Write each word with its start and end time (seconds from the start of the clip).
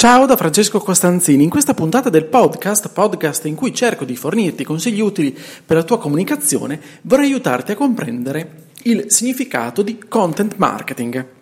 Ciao 0.00 0.24
da 0.24 0.34
Francesco 0.34 0.80
Costanzini, 0.80 1.44
in 1.44 1.50
questa 1.50 1.74
puntata 1.74 2.08
del 2.08 2.24
podcast, 2.24 2.88
podcast 2.88 3.44
in 3.44 3.54
cui 3.54 3.74
cerco 3.74 4.06
di 4.06 4.16
fornirti 4.16 4.64
consigli 4.64 5.00
utili 5.00 5.30
per 5.30 5.76
la 5.76 5.82
tua 5.82 5.98
comunicazione, 5.98 6.80
vorrei 7.02 7.26
aiutarti 7.26 7.72
a 7.72 7.76
comprendere 7.76 8.68
il 8.84 9.10
significato 9.10 9.82
di 9.82 9.98
content 10.08 10.54
marketing. 10.56 11.39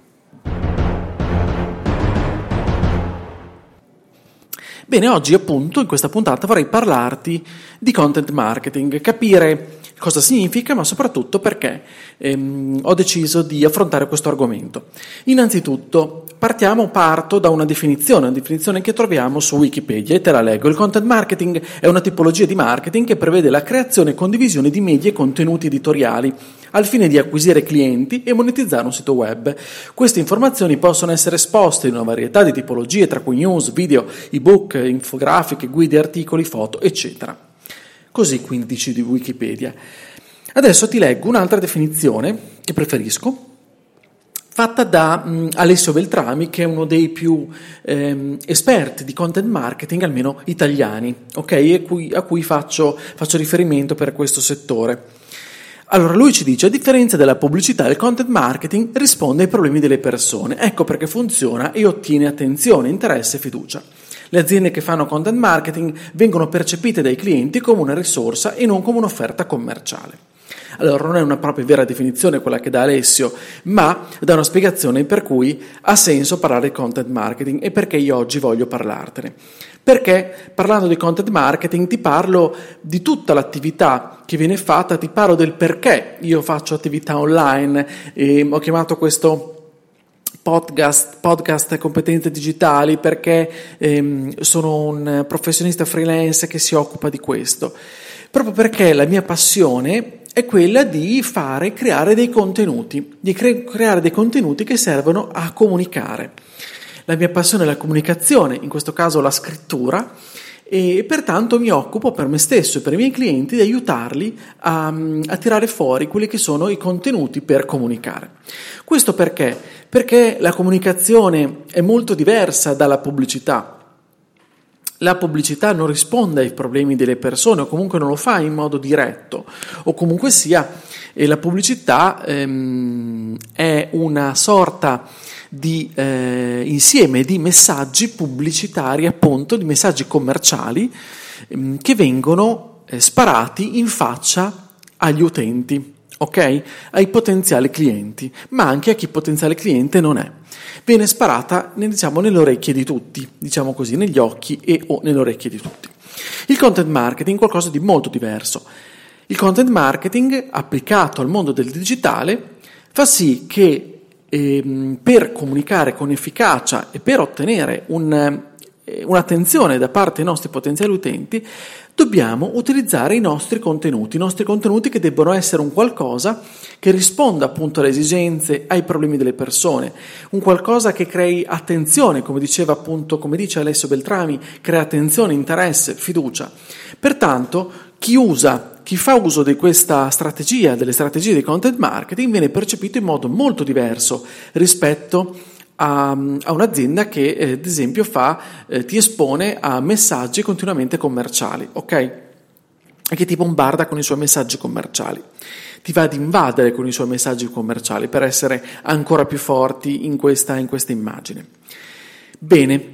Bene, 4.88 5.06
oggi 5.06 5.34
appunto 5.34 5.80
in 5.80 5.86
questa 5.86 6.08
puntata 6.08 6.46
vorrei 6.46 6.64
parlarti 6.64 7.44
di 7.78 7.92
content 7.92 8.30
marketing, 8.30 9.02
capire 9.02 9.80
cosa 9.98 10.18
significa, 10.18 10.72
ma 10.72 10.82
soprattutto 10.82 11.40
perché 11.40 11.82
ehm, 12.16 12.78
ho 12.80 12.94
deciso 12.94 13.42
di 13.42 13.66
affrontare 13.66 14.08
questo 14.08 14.30
argomento. 14.30 14.86
Innanzitutto, 15.24 16.24
partiamo, 16.38 16.88
parto 16.88 17.38
da 17.38 17.50
una 17.50 17.66
definizione, 17.66 18.28
una 18.28 18.34
definizione 18.34 18.80
che 18.80 18.94
troviamo 18.94 19.40
su 19.40 19.56
Wikipedia 19.56 20.16
e 20.16 20.22
te 20.22 20.30
la 20.30 20.40
leggo. 20.40 20.68
Il 20.68 20.74
content 20.74 21.04
marketing 21.04 21.60
è 21.80 21.86
una 21.86 22.00
tipologia 22.00 22.46
di 22.46 22.54
marketing 22.54 23.06
che 23.06 23.16
prevede 23.16 23.50
la 23.50 23.62
creazione 23.62 24.12
e 24.12 24.14
condivisione 24.14 24.70
di 24.70 24.80
media 24.80 25.10
e 25.10 25.12
contenuti 25.12 25.66
editoriali 25.66 26.32
al 26.72 26.86
fine 26.86 27.08
di 27.08 27.18
acquisire 27.18 27.62
clienti 27.62 28.22
e 28.22 28.32
monetizzare 28.32 28.84
un 28.84 28.92
sito 28.92 29.12
web. 29.12 29.54
Queste 29.94 30.20
informazioni 30.20 30.76
possono 30.76 31.12
essere 31.12 31.36
esposte 31.36 31.88
in 31.88 31.94
una 31.94 32.02
varietà 32.02 32.42
di 32.42 32.52
tipologie, 32.52 33.06
tra 33.06 33.20
cui 33.20 33.36
news, 33.36 33.72
video, 33.72 34.06
ebook, 34.30 34.74
infografiche, 34.74 35.66
guide, 35.66 35.98
articoli, 35.98 36.44
foto, 36.44 36.80
eccetera. 36.80 37.36
Così 38.10 38.40
quindi 38.40 38.66
dici 38.66 38.92
di 38.92 39.00
Wikipedia. 39.00 39.74
Adesso 40.52 40.88
ti 40.88 40.98
leggo 40.98 41.28
un'altra 41.28 41.58
definizione 41.58 42.36
che 42.64 42.72
preferisco, 42.72 43.46
fatta 44.58 44.82
da 44.82 45.22
um, 45.24 45.48
Alessio 45.54 45.92
Beltrami, 45.92 46.50
che 46.50 46.64
è 46.64 46.66
uno 46.66 46.84
dei 46.84 47.10
più 47.10 47.46
ehm, 47.82 48.38
esperti 48.44 49.04
di 49.04 49.12
content 49.12 49.46
marketing, 49.46 50.02
almeno 50.02 50.40
italiani, 50.46 51.14
ok? 51.36 51.52
E 51.52 51.82
cui, 51.86 52.10
a 52.12 52.22
cui 52.22 52.42
faccio, 52.42 52.98
faccio 52.98 53.36
riferimento 53.36 53.94
per 53.94 54.12
questo 54.12 54.40
settore. 54.40 55.17
Allora 55.90 56.12
lui 56.12 56.34
ci 56.34 56.44
dice, 56.44 56.66
a 56.66 56.68
differenza 56.68 57.16
della 57.16 57.36
pubblicità, 57.36 57.88
il 57.88 57.96
content 57.96 58.28
marketing 58.28 58.94
risponde 58.98 59.44
ai 59.44 59.48
problemi 59.48 59.80
delle 59.80 59.96
persone, 59.96 60.58
ecco 60.58 60.84
perché 60.84 61.06
funziona 61.06 61.72
e 61.72 61.86
ottiene 61.86 62.26
attenzione, 62.26 62.90
interesse 62.90 63.38
e 63.38 63.40
fiducia. 63.40 63.82
Le 64.28 64.38
aziende 64.38 64.70
che 64.70 64.82
fanno 64.82 65.06
content 65.06 65.38
marketing 65.38 65.94
vengono 66.12 66.48
percepite 66.48 67.00
dai 67.00 67.16
clienti 67.16 67.60
come 67.60 67.80
una 67.80 67.94
risorsa 67.94 68.52
e 68.52 68.66
non 68.66 68.82
come 68.82 68.98
un'offerta 68.98 69.46
commerciale. 69.46 70.27
Allora 70.78 71.06
non 71.06 71.16
è 71.16 71.20
una 71.20 71.36
propria 71.36 71.64
vera 71.64 71.84
definizione 71.84 72.40
quella 72.40 72.60
che 72.60 72.70
dà 72.70 72.82
Alessio, 72.82 73.32
ma 73.64 74.06
dà 74.20 74.34
una 74.34 74.44
spiegazione 74.44 75.04
per 75.04 75.22
cui 75.22 75.60
ha 75.82 75.96
senso 75.96 76.38
parlare 76.38 76.68
di 76.68 76.74
content 76.74 77.08
marketing 77.08 77.62
e 77.62 77.70
perché 77.70 77.96
io 77.96 78.16
oggi 78.16 78.38
voglio 78.38 78.66
parlartene. 78.66 79.34
Perché 79.82 80.52
parlando 80.54 80.86
di 80.86 80.96
content 80.96 81.30
marketing 81.30 81.88
ti 81.88 81.98
parlo 81.98 82.54
di 82.80 83.02
tutta 83.02 83.34
l'attività 83.34 84.20
che 84.24 84.36
viene 84.36 84.56
fatta, 84.56 84.98
ti 84.98 85.08
parlo 85.08 85.34
del 85.34 85.54
perché 85.54 86.16
io 86.20 86.42
faccio 86.42 86.74
attività 86.74 87.18
online 87.18 88.12
e 88.12 88.46
ho 88.48 88.58
chiamato 88.58 88.96
questo 88.98 89.54
podcast, 90.42 91.16
podcast 91.20 91.76
competenze 91.78 92.30
digitali 92.30 92.98
perché 92.98 93.50
ehm, 93.78 94.40
sono 94.40 94.84
un 94.84 95.24
professionista 95.26 95.84
freelance 95.84 96.46
che 96.46 96.58
si 96.58 96.74
occupa 96.74 97.08
di 97.08 97.18
questo. 97.18 97.74
Proprio 98.30 98.52
perché 98.52 98.92
la 98.92 99.06
mia 99.06 99.22
passione 99.22 100.17
è 100.32 100.44
quella 100.44 100.84
di 100.84 101.22
fare, 101.22 101.72
creare 101.72 102.14
dei 102.14 102.28
contenuti, 102.28 103.16
di 103.18 103.32
cre- 103.32 103.64
creare 103.64 104.00
dei 104.00 104.10
contenuti 104.10 104.64
che 104.64 104.76
servono 104.76 105.28
a 105.32 105.52
comunicare. 105.52 106.32
La 107.04 107.16
mia 107.16 107.30
passione 107.30 107.64
è 107.64 107.66
la 107.66 107.76
comunicazione, 107.76 108.58
in 108.60 108.68
questo 108.68 108.92
caso 108.92 109.20
la 109.20 109.30
scrittura, 109.30 110.14
e 110.70 111.02
pertanto 111.08 111.58
mi 111.58 111.70
occupo 111.70 112.12
per 112.12 112.28
me 112.28 112.36
stesso 112.36 112.76
e 112.76 112.80
per 112.82 112.92
i 112.92 112.96
miei 112.96 113.10
clienti 113.10 113.54
di 113.54 113.62
aiutarli 113.62 114.38
a, 114.58 114.94
a, 115.26 115.36
tirare 115.38 115.66
fuori 115.66 116.08
quelli 116.08 116.26
che 116.26 116.36
sono 116.36 116.68
i 116.68 116.76
contenuti 116.76 117.40
per 117.40 117.64
comunicare. 117.64 118.32
Questo 118.84 119.14
perché? 119.14 119.58
Perché 119.88 120.36
la 120.40 120.52
comunicazione 120.52 121.62
è 121.70 121.80
molto 121.80 122.12
diversa 122.12 122.74
dalla 122.74 122.98
pubblicità. 122.98 123.77
La 124.98 125.14
pubblicità 125.14 125.72
non 125.72 125.86
risponde 125.86 126.40
ai 126.40 126.52
problemi 126.52 126.96
delle 126.96 127.16
persone 127.16 127.60
o 127.60 127.66
comunque 127.66 127.98
non 127.98 128.08
lo 128.08 128.16
fa 128.16 128.40
in 128.40 128.52
modo 128.52 128.78
diretto 128.78 129.44
o 129.84 129.94
comunque 129.94 130.30
sia 130.30 130.68
la 131.14 131.36
pubblicità 131.36 132.24
ehm, 132.24 133.36
è 133.52 133.88
una 133.92 134.34
sorta 134.34 135.06
di 135.48 135.90
eh, 135.94 136.62
insieme 136.66 137.22
di 137.22 137.38
messaggi 137.38 138.08
pubblicitari, 138.08 139.06
appunto, 139.06 139.56
di 139.56 139.64
messaggi 139.64 140.06
commerciali 140.06 140.92
ehm, 141.48 141.78
che 141.78 141.94
vengono 141.94 142.82
eh, 142.86 143.00
sparati 143.00 143.78
in 143.78 143.86
faccia 143.86 144.68
agli 144.98 145.22
utenti, 145.22 145.94
ok? 146.18 146.62
Ai 146.90 147.08
potenziali 147.08 147.70
clienti, 147.70 148.32
ma 148.50 148.64
anche 148.64 148.90
a 148.90 148.94
chi 148.94 149.08
potenziale 149.08 149.54
cliente 149.54 150.00
non 150.00 150.18
è. 150.18 150.30
Viene 150.84 151.06
sparata, 151.06 151.72
diciamo, 151.74 152.20
nelle 152.20 152.38
orecchie 152.38 152.72
di 152.72 152.84
tutti, 152.84 153.26
diciamo 153.38 153.72
così, 153.72 153.96
negli 153.96 154.18
occhi 154.18 154.60
e 154.64 154.82
o 154.88 155.00
nelle 155.02 155.18
orecchie 155.18 155.50
di 155.50 155.58
tutti. 155.58 155.88
Il 156.48 156.58
content 156.58 156.88
marketing 156.88 157.36
è 157.36 157.38
qualcosa 157.38 157.70
di 157.70 157.78
molto 157.78 158.08
diverso. 158.08 158.64
Il 159.26 159.36
content 159.36 159.68
marketing 159.68 160.48
applicato 160.50 161.20
al 161.20 161.28
mondo 161.28 161.52
del 161.52 161.70
digitale 161.70 162.56
fa 162.92 163.04
sì 163.04 163.46
che 163.46 164.00
eh, 164.28 164.98
per 165.02 165.32
comunicare 165.32 165.94
con 165.94 166.10
efficacia 166.10 166.88
e 166.90 167.00
per 167.00 167.20
ottenere 167.20 167.84
un, 167.88 168.12
eh, 168.84 169.04
un'attenzione 169.04 169.78
da 169.78 169.88
parte 169.88 170.16
dei 170.16 170.24
nostri 170.24 170.48
potenziali 170.48 170.92
utenti, 170.92 171.46
dobbiamo 171.98 172.52
utilizzare 172.54 173.16
i 173.16 173.20
nostri 173.20 173.58
contenuti, 173.58 174.14
i 174.14 174.20
nostri 174.20 174.44
contenuti 174.44 174.88
che 174.88 175.00
debbono 175.00 175.32
essere 175.32 175.62
un 175.62 175.72
qualcosa 175.72 176.40
che 176.78 176.92
risponda 176.92 177.46
appunto 177.46 177.80
alle 177.80 177.88
esigenze, 177.88 178.66
ai 178.68 178.84
problemi 178.84 179.16
delle 179.16 179.32
persone, 179.32 179.92
un 180.30 180.38
qualcosa 180.38 180.92
che 180.92 181.06
crei 181.06 181.44
attenzione, 181.44 182.22
come 182.22 182.38
diceva 182.38 182.74
appunto, 182.74 183.18
come 183.18 183.36
dice 183.36 183.58
Alessio 183.58 183.88
Beltrami, 183.88 184.38
crea 184.60 184.82
attenzione, 184.82 185.34
interesse, 185.34 185.94
fiducia. 185.94 186.48
Pertanto, 187.00 187.72
chi 187.98 188.14
usa 188.14 188.76
chi 188.84 188.96
fa 188.96 189.16
uso 189.16 189.42
di 189.42 189.56
questa 189.56 190.08
strategia, 190.08 190.76
delle 190.76 190.92
strategie 190.92 191.34
di 191.34 191.42
content 191.42 191.76
marketing, 191.76 192.30
viene 192.30 192.48
percepito 192.48 192.96
in 192.96 193.04
modo 193.04 193.28
molto 193.28 193.62
diverso 193.62 194.24
rispetto 194.52 195.34
a, 195.34 195.57
a 195.80 196.12
un'azienda 196.12 197.08
che, 197.08 197.30
eh, 197.30 197.52
ad 197.52 197.64
esempio, 197.64 198.02
fa, 198.02 198.66
eh, 198.66 198.84
ti 198.84 198.96
espone 198.96 199.58
a 199.60 199.80
messaggi 199.80 200.42
continuamente 200.42 200.96
commerciali, 200.96 201.68
ok? 201.72 201.92
E 203.10 203.16
che 203.16 203.24
ti 203.24 203.36
bombarda 203.36 203.86
con 203.86 203.98
i 203.98 204.02
suoi 204.02 204.18
messaggi 204.18 204.58
commerciali. 204.58 205.22
Ti 205.80 205.92
va 205.92 206.02
ad 206.02 206.14
invadere 206.14 206.72
con 206.72 206.86
i 206.86 206.92
suoi 206.92 207.06
messaggi 207.06 207.48
commerciali 207.48 208.08
per 208.08 208.22
essere 208.24 208.62
ancora 208.82 209.24
più 209.24 209.38
forti 209.38 210.04
in 210.04 210.16
questa, 210.16 210.56
in 210.56 210.66
questa 210.66 210.90
immagine. 210.90 211.46
Bene, 212.40 212.92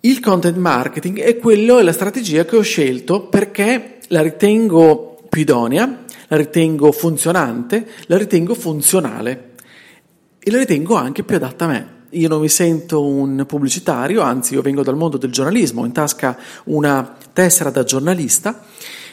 il 0.00 0.20
content 0.20 0.56
marketing 0.56 1.20
è 1.20 1.36
quello, 1.38 1.78
è 1.78 1.82
la 1.82 1.92
strategia 1.92 2.44
che 2.44 2.56
ho 2.56 2.62
scelto 2.62 3.28
perché 3.28 3.98
la 4.08 4.22
ritengo 4.22 5.20
più 5.28 5.42
idonea, 5.42 6.04
la 6.26 6.36
ritengo 6.36 6.90
funzionante, 6.90 7.86
la 8.06 8.18
ritengo 8.18 8.54
funzionale 8.54 9.52
e 10.40 10.50
la 10.50 10.58
ritengo 10.58 10.96
anche 10.96 11.22
più 11.22 11.36
adatta 11.36 11.64
a 11.64 11.68
me. 11.68 11.96
Io 12.10 12.28
non 12.28 12.40
mi 12.40 12.48
sento 12.48 13.04
un 13.04 13.44
pubblicitario, 13.46 14.22
anzi 14.22 14.54
io 14.54 14.62
vengo 14.62 14.82
dal 14.82 14.96
mondo 14.96 15.18
del 15.18 15.30
giornalismo, 15.30 15.82
ho 15.82 15.84
in 15.84 15.92
tasca 15.92 16.38
una 16.64 17.16
tessera 17.34 17.70
da 17.70 17.84
giornalista 17.84 18.64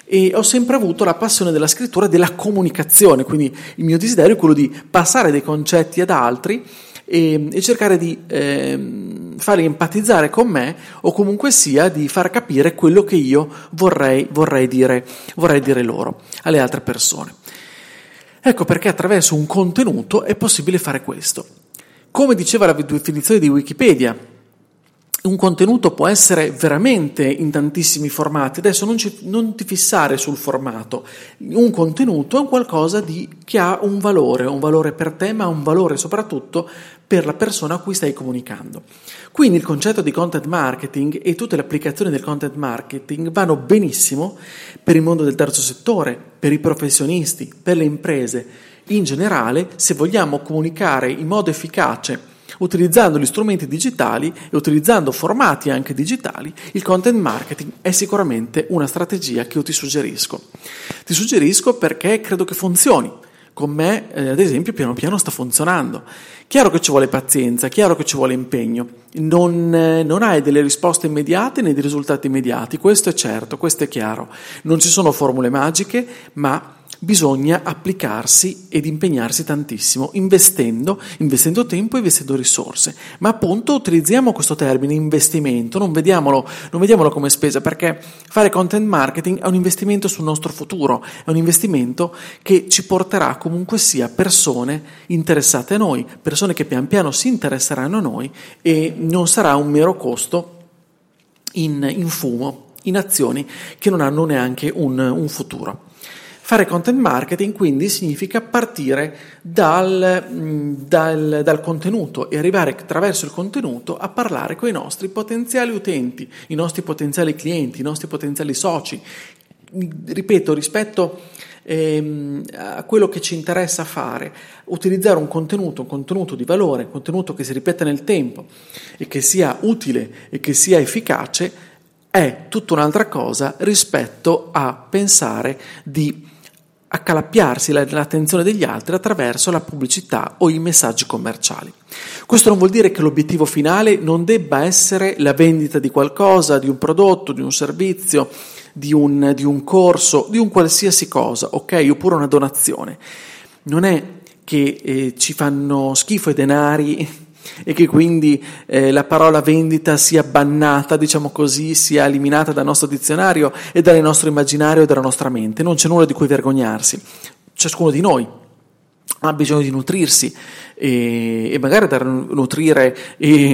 e 0.05 0.31
ho 0.33 0.43
sempre 0.43 0.75
avuto 0.75 1.03
la 1.03 1.15
passione 1.15 1.51
della 1.51 1.67
scrittura 1.67 2.05
e 2.05 2.09
della 2.09 2.31
comunicazione, 2.31 3.23
quindi 3.23 3.53
il 3.75 3.83
mio 3.83 3.97
desiderio 3.97 4.35
è 4.35 4.37
quello 4.37 4.53
di 4.53 4.73
passare 4.89 5.31
dei 5.31 5.43
concetti 5.43 5.99
ad 5.99 6.09
altri 6.09 6.63
e, 7.03 7.49
e 7.51 7.61
cercare 7.61 7.97
di 7.97 8.23
eh, 8.27 9.33
farli 9.37 9.65
empatizzare 9.65 10.29
con 10.29 10.47
me 10.47 10.75
o 11.01 11.11
comunque 11.11 11.51
sia 11.51 11.89
di 11.89 12.07
far 12.07 12.29
capire 12.29 12.75
quello 12.75 13.03
che 13.03 13.15
io 13.15 13.49
vorrei, 13.71 14.27
vorrei, 14.31 14.67
dire, 14.67 15.05
vorrei 15.35 15.59
dire 15.59 15.83
loro, 15.83 16.21
alle 16.43 16.59
altre 16.59 16.79
persone. 16.79 17.33
Ecco 18.39 18.63
perché 18.63 18.87
attraverso 18.87 19.35
un 19.35 19.47
contenuto 19.47 20.23
è 20.23 20.35
possibile 20.35 20.77
fare 20.77 21.03
questo. 21.03 21.45
Come 22.15 22.33
diceva 22.33 22.65
la 22.65 22.71
definizione 22.71 23.41
di 23.41 23.49
Wikipedia, 23.49 24.17
un 25.23 25.35
contenuto 25.35 25.91
può 25.91 26.07
essere 26.07 26.49
veramente 26.49 27.25
in 27.25 27.51
tantissimi 27.51 28.07
formati, 28.07 28.59
adesso 28.59 28.85
non, 28.85 28.97
ci, 28.97 29.17
non, 29.23 29.53
ti 29.53 29.65
fissare 29.65 30.15
sul 30.15 30.37
formato, 30.37 31.05
un 31.39 31.69
contenuto 31.71 32.41
è 32.41 32.47
qualcosa 32.47 33.01
di, 33.01 33.27
che 33.43 33.59
ha 33.59 33.79
un 33.81 33.99
valore, 33.99 34.45
un 34.45 34.61
valore 34.61 34.93
per 34.93 35.11
te, 35.11 35.33
ma 35.33 35.47
un 35.47 35.61
valore 35.61 35.97
soprattutto 35.97 36.69
per 37.05 37.25
la 37.25 37.33
persona 37.33 37.73
a 37.73 37.79
cui 37.79 37.93
stai 37.93 38.13
comunicando. 38.13 38.83
Quindi 39.33 39.57
il 39.57 39.65
concetto 39.65 39.99
di 39.99 40.11
content 40.11 40.45
marketing 40.45 41.19
e 41.21 41.35
tutte 41.35 41.57
le 41.57 41.63
applicazioni 41.63 42.11
del 42.11 42.23
content 42.23 42.55
marketing 42.55 43.29
vanno 43.29 43.57
benissimo 43.57 44.37
per 44.81 44.95
il 44.95 45.01
mondo 45.01 45.25
del 45.25 45.35
terzo 45.35 45.59
settore, 45.59 46.17
per 46.39 46.53
i 46.53 46.59
professionisti, 46.59 47.53
per 47.61 47.75
le 47.75 47.83
imprese. 47.83 48.47
In 48.87 49.03
generale, 49.03 49.69
se 49.75 49.93
vogliamo 49.93 50.39
comunicare 50.39 51.11
in 51.11 51.27
modo 51.27 51.49
efficace 51.49 52.33
Utilizzando 52.59 53.19
gli 53.19 53.25
strumenti 53.25 53.67
digitali 53.67 54.31
e 54.49 54.55
utilizzando 54.55 55.11
formati 55.11 55.69
anche 55.69 55.93
digitali, 55.93 56.53
il 56.71 56.83
content 56.83 57.19
marketing 57.19 57.71
è 57.81 57.91
sicuramente 57.91 58.67
una 58.69 58.87
strategia 58.87 59.45
che 59.45 59.57
io 59.57 59.63
ti 59.63 59.73
suggerisco. 59.73 60.41
Ti 61.05 61.13
suggerisco 61.13 61.75
perché 61.75 62.21
credo 62.21 62.45
che 62.45 62.53
funzioni. 62.53 63.11
Con 63.53 63.69
me, 63.71 64.13
eh, 64.13 64.29
ad 64.29 64.39
esempio, 64.39 64.73
piano 64.73 64.93
piano 64.93 65.17
sta 65.17 65.31
funzionando. 65.31 66.03
Chiaro 66.47 66.69
che 66.69 66.81
ci 66.81 66.91
vuole 66.91 67.07
pazienza, 67.07 67.69
chiaro 67.69 67.95
che 67.95 68.03
ci 68.03 68.17
vuole 68.17 68.33
impegno. 68.33 68.87
Non, 69.13 69.73
eh, 69.73 70.03
non, 70.03 70.23
hai 70.23 70.41
delle 70.41 70.61
risposte 70.61 71.07
immediate 71.07 71.61
né 71.61 71.73
dei 71.73 71.81
risultati 71.81 72.27
immediati, 72.27 72.77
questo 72.77 73.09
è 73.09 73.13
certo, 73.13 73.57
questo 73.57 73.85
è 73.85 73.87
chiaro. 73.87 74.27
Non 74.63 74.79
ci 74.79 74.89
sono 74.89 75.13
formule 75.13 75.49
magiche, 75.49 76.05
ma 76.33 76.75
bisogna 77.05 77.61
applicarsi 77.63 78.65
ed 78.67 78.85
impegnarsi 78.87 79.43
tantissimo, 79.43 80.09
investendo, 80.13 80.99
investendo 81.19 81.67
tempo 81.67 81.95
e 81.95 81.99
investendo 81.99 82.35
risorse. 82.35 82.95
Ma 83.19 83.29
appunto 83.29 83.75
utilizziamo 83.75 84.33
questo 84.33 84.55
termine 84.55 84.95
investimento, 84.95 85.77
non 85.77 85.93
vediamolo, 85.93 86.47
non 86.71 86.81
vediamolo 86.81 87.11
come 87.11 87.29
spesa, 87.29 87.61
perché 87.61 88.01
fare 88.01 88.49
content 88.49 88.87
marketing 88.87 89.39
è 89.39 89.45
un 89.45 89.53
investimento 89.53 90.07
sul 90.07 90.23
nostro 90.23 90.51
futuro, 90.51 91.03
è 91.23 91.29
un 91.29 91.37
investimento 91.37 92.13
che 92.41 92.67
ci 92.67 92.85
porterà 92.85 93.37
comunque 93.37 93.77
sia 93.77 94.09
persone 94.09 94.83
interessate 95.07 95.75
a 95.75 95.77
noi, 95.77 96.05
persone 96.21 96.53
che 96.53 96.65
pian 96.65 96.87
piano 96.87 97.11
si 97.11 97.27
interesseranno 97.27 97.97
a 97.97 98.01
noi 98.01 98.31
e 98.63 98.93
non 98.97 99.27
sarà 99.27 99.55
un 99.55 99.69
mero 99.69 99.95
costo 99.95 100.53
in, 101.53 101.87
in 101.95 102.07
fumo, 102.07 102.73
in 102.83 102.97
azioni 102.97 103.47
che 103.77 103.91
non 103.91 104.01
hanno 104.01 104.25
neanche 104.25 104.71
un, 104.73 104.97
un 104.97 105.29
futuro. 105.29 105.93
Fare 106.47 106.67
content 106.67 106.99
marketing 106.99 107.53
quindi 107.53 107.89
significa 107.89 108.39
partire 108.39 109.17
dal, 109.41 110.27
mm, 110.29 110.73
dal, 110.87 111.41
dal, 111.43 111.59
contenuto 111.59 112.29
e 112.29 112.37
arrivare 112.37 112.69
attraverso 112.69 113.25
il 113.25 113.31
contenuto 113.31 113.97
a 113.97 114.09
parlare 114.09 114.55
con 114.55 114.69
i 114.69 114.71
nostri 114.71 115.07
potenziali 115.07 115.71
utenti, 115.71 116.31
i 116.49 116.53
nostri 116.53 116.83
potenziali 116.83 117.33
clienti, 117.33 117.79
i 117.79 117.83
nostri 117.83 118.07
potenziali 118.07 118.53
soci. 118.53 119.01
Ripeto, 120.05 120.53
rispetto 120.53 121.21
ehm, 121.63 122.43
a 122.53 122.83
quello 122.83 123.09
che 123.09 123.21
ci 123.21 123.33
interessa 123.33 123.83
fare, 123.83 124.31
utilizzare 124.65 125.17
un 125.17 125.27
contenuto, 125.27 125.81
un 125.81 125.87
contenuto 125.87 126.35
di 126.35 126.43
valore, 126.43 126.83
un 126.83 126.91
contenuto 126.91 127.33
che 127.33 127.43
si 127.43 127.53
ripete 127.53 127.83
nel 127.83 128.03
tempo 128.03 128.45
e 128.97 129.07
che 129.07 129.21
sia 129.21 129.57
utile 129.61 130.27
e 130.29 130.39
che 130.39 130.53
sia 130.53 130.77
efficace, 130.77 131.73
è 132.11 132.45
tutta 132.49 132.75
un'altra 132.75 133.07
cosa 133.07 133.55
rispetto 133.57 134.49
a 134.53 134.73
pensare 134.73 135.59
di 135.83 136.33
accalappiarsi 136.95 137.71
l'attenzione 137.71 138.43
degli 138.43 138.63
altri 138.63 138.95
attraverso 138.95 139.51
la 139.51 139.59
pubblicità 139.59 140.35
o 140.39 140.49
i 140.49 140.59
messaggi 140.59 141.05
commerciali. 141.05 141.71
Questo 142.25 142.49
non 142.49 142.57
vuol 142.57 142.71
dire 142.71 142.91
che 142.91 143.01
l'obiettivo 143.01 143.45
finale 143.45 143.97
non 143.97 144.25
debba 144.25 144.63
essere 144.63 145.15
la 145.19 145.33
vendita 145.33 145.79
di 145.79 145.89
qualcosa, 145.89 146.57
di 146.57 146.69
un 146.69 146.77
prodotto, 146.77 147.31
di 147.31 147.41
un 147.41 147.51
servizio, 147.51 148.29
di 148.73 148.93
un, 148.93 149.33
di 149.35 149.43
un 149.43 149.63
corso, 149.63 150.27
di 150.29 150.37
un 150.37 150.49
qualsiasi 150.49 151.07
cosa, 151.07 151.49
ok? 151.51 151.87
Oppure 151.89 152.15
una 152.15 152.27
donazione. 152.27 152.97
Non 153.63 153.83
è 153.83 154.03
che 154.43 154.79
eh, 154.83 155.13
ci 155.17 155.33
fanno 155.33 155.93
schifo 155.93 156.29
i 156.29 156.33
denari 156.33 157.24
e 157.63 157.73
che 157.73 157.87
quindi 157.87 158.43
eh, 158.65 158.91
la 158.91 159.03
parola 159.03 159.41
vendita 159.41 159.97
sia 159.97 160.23
bannata, 160.23 160.97
diciamo 160.97 161.29
così, 161.29 161.75
sia 161.75 162.05
eliminata 162.05 162.51
dal 162.51 162.65
nostro 162.65 162.87
dizionario 162.87 163.51
e 163.71 163.81
dal 163.81 163.99
nostro 164.01 164.29
immaginario 164.29 164.83
e 164.83 164.85
dalla 164.85 165.01
nostra 165.01 165.29
mente. 165.29 165.63
Non 165.63 165.75
c'è 165.75 165.87
nulla 165.87 166.05
di 166.05 166.13
cui 166.13 166.27
vergognarsi. 166.27 167.01
Ciascuno 167.53 167.89
di 167.89 168.01
noi 168.01 168.27
ha 169.19 169.33
bisogno 169.33 169.61
di 169.61 169.71
nutrirsi 169.71 170.33
e, 170.75 171.51
e 171.51 171.59
magari 171.59 171.87
da 171.87 172.03
nutrire 172.03 172.95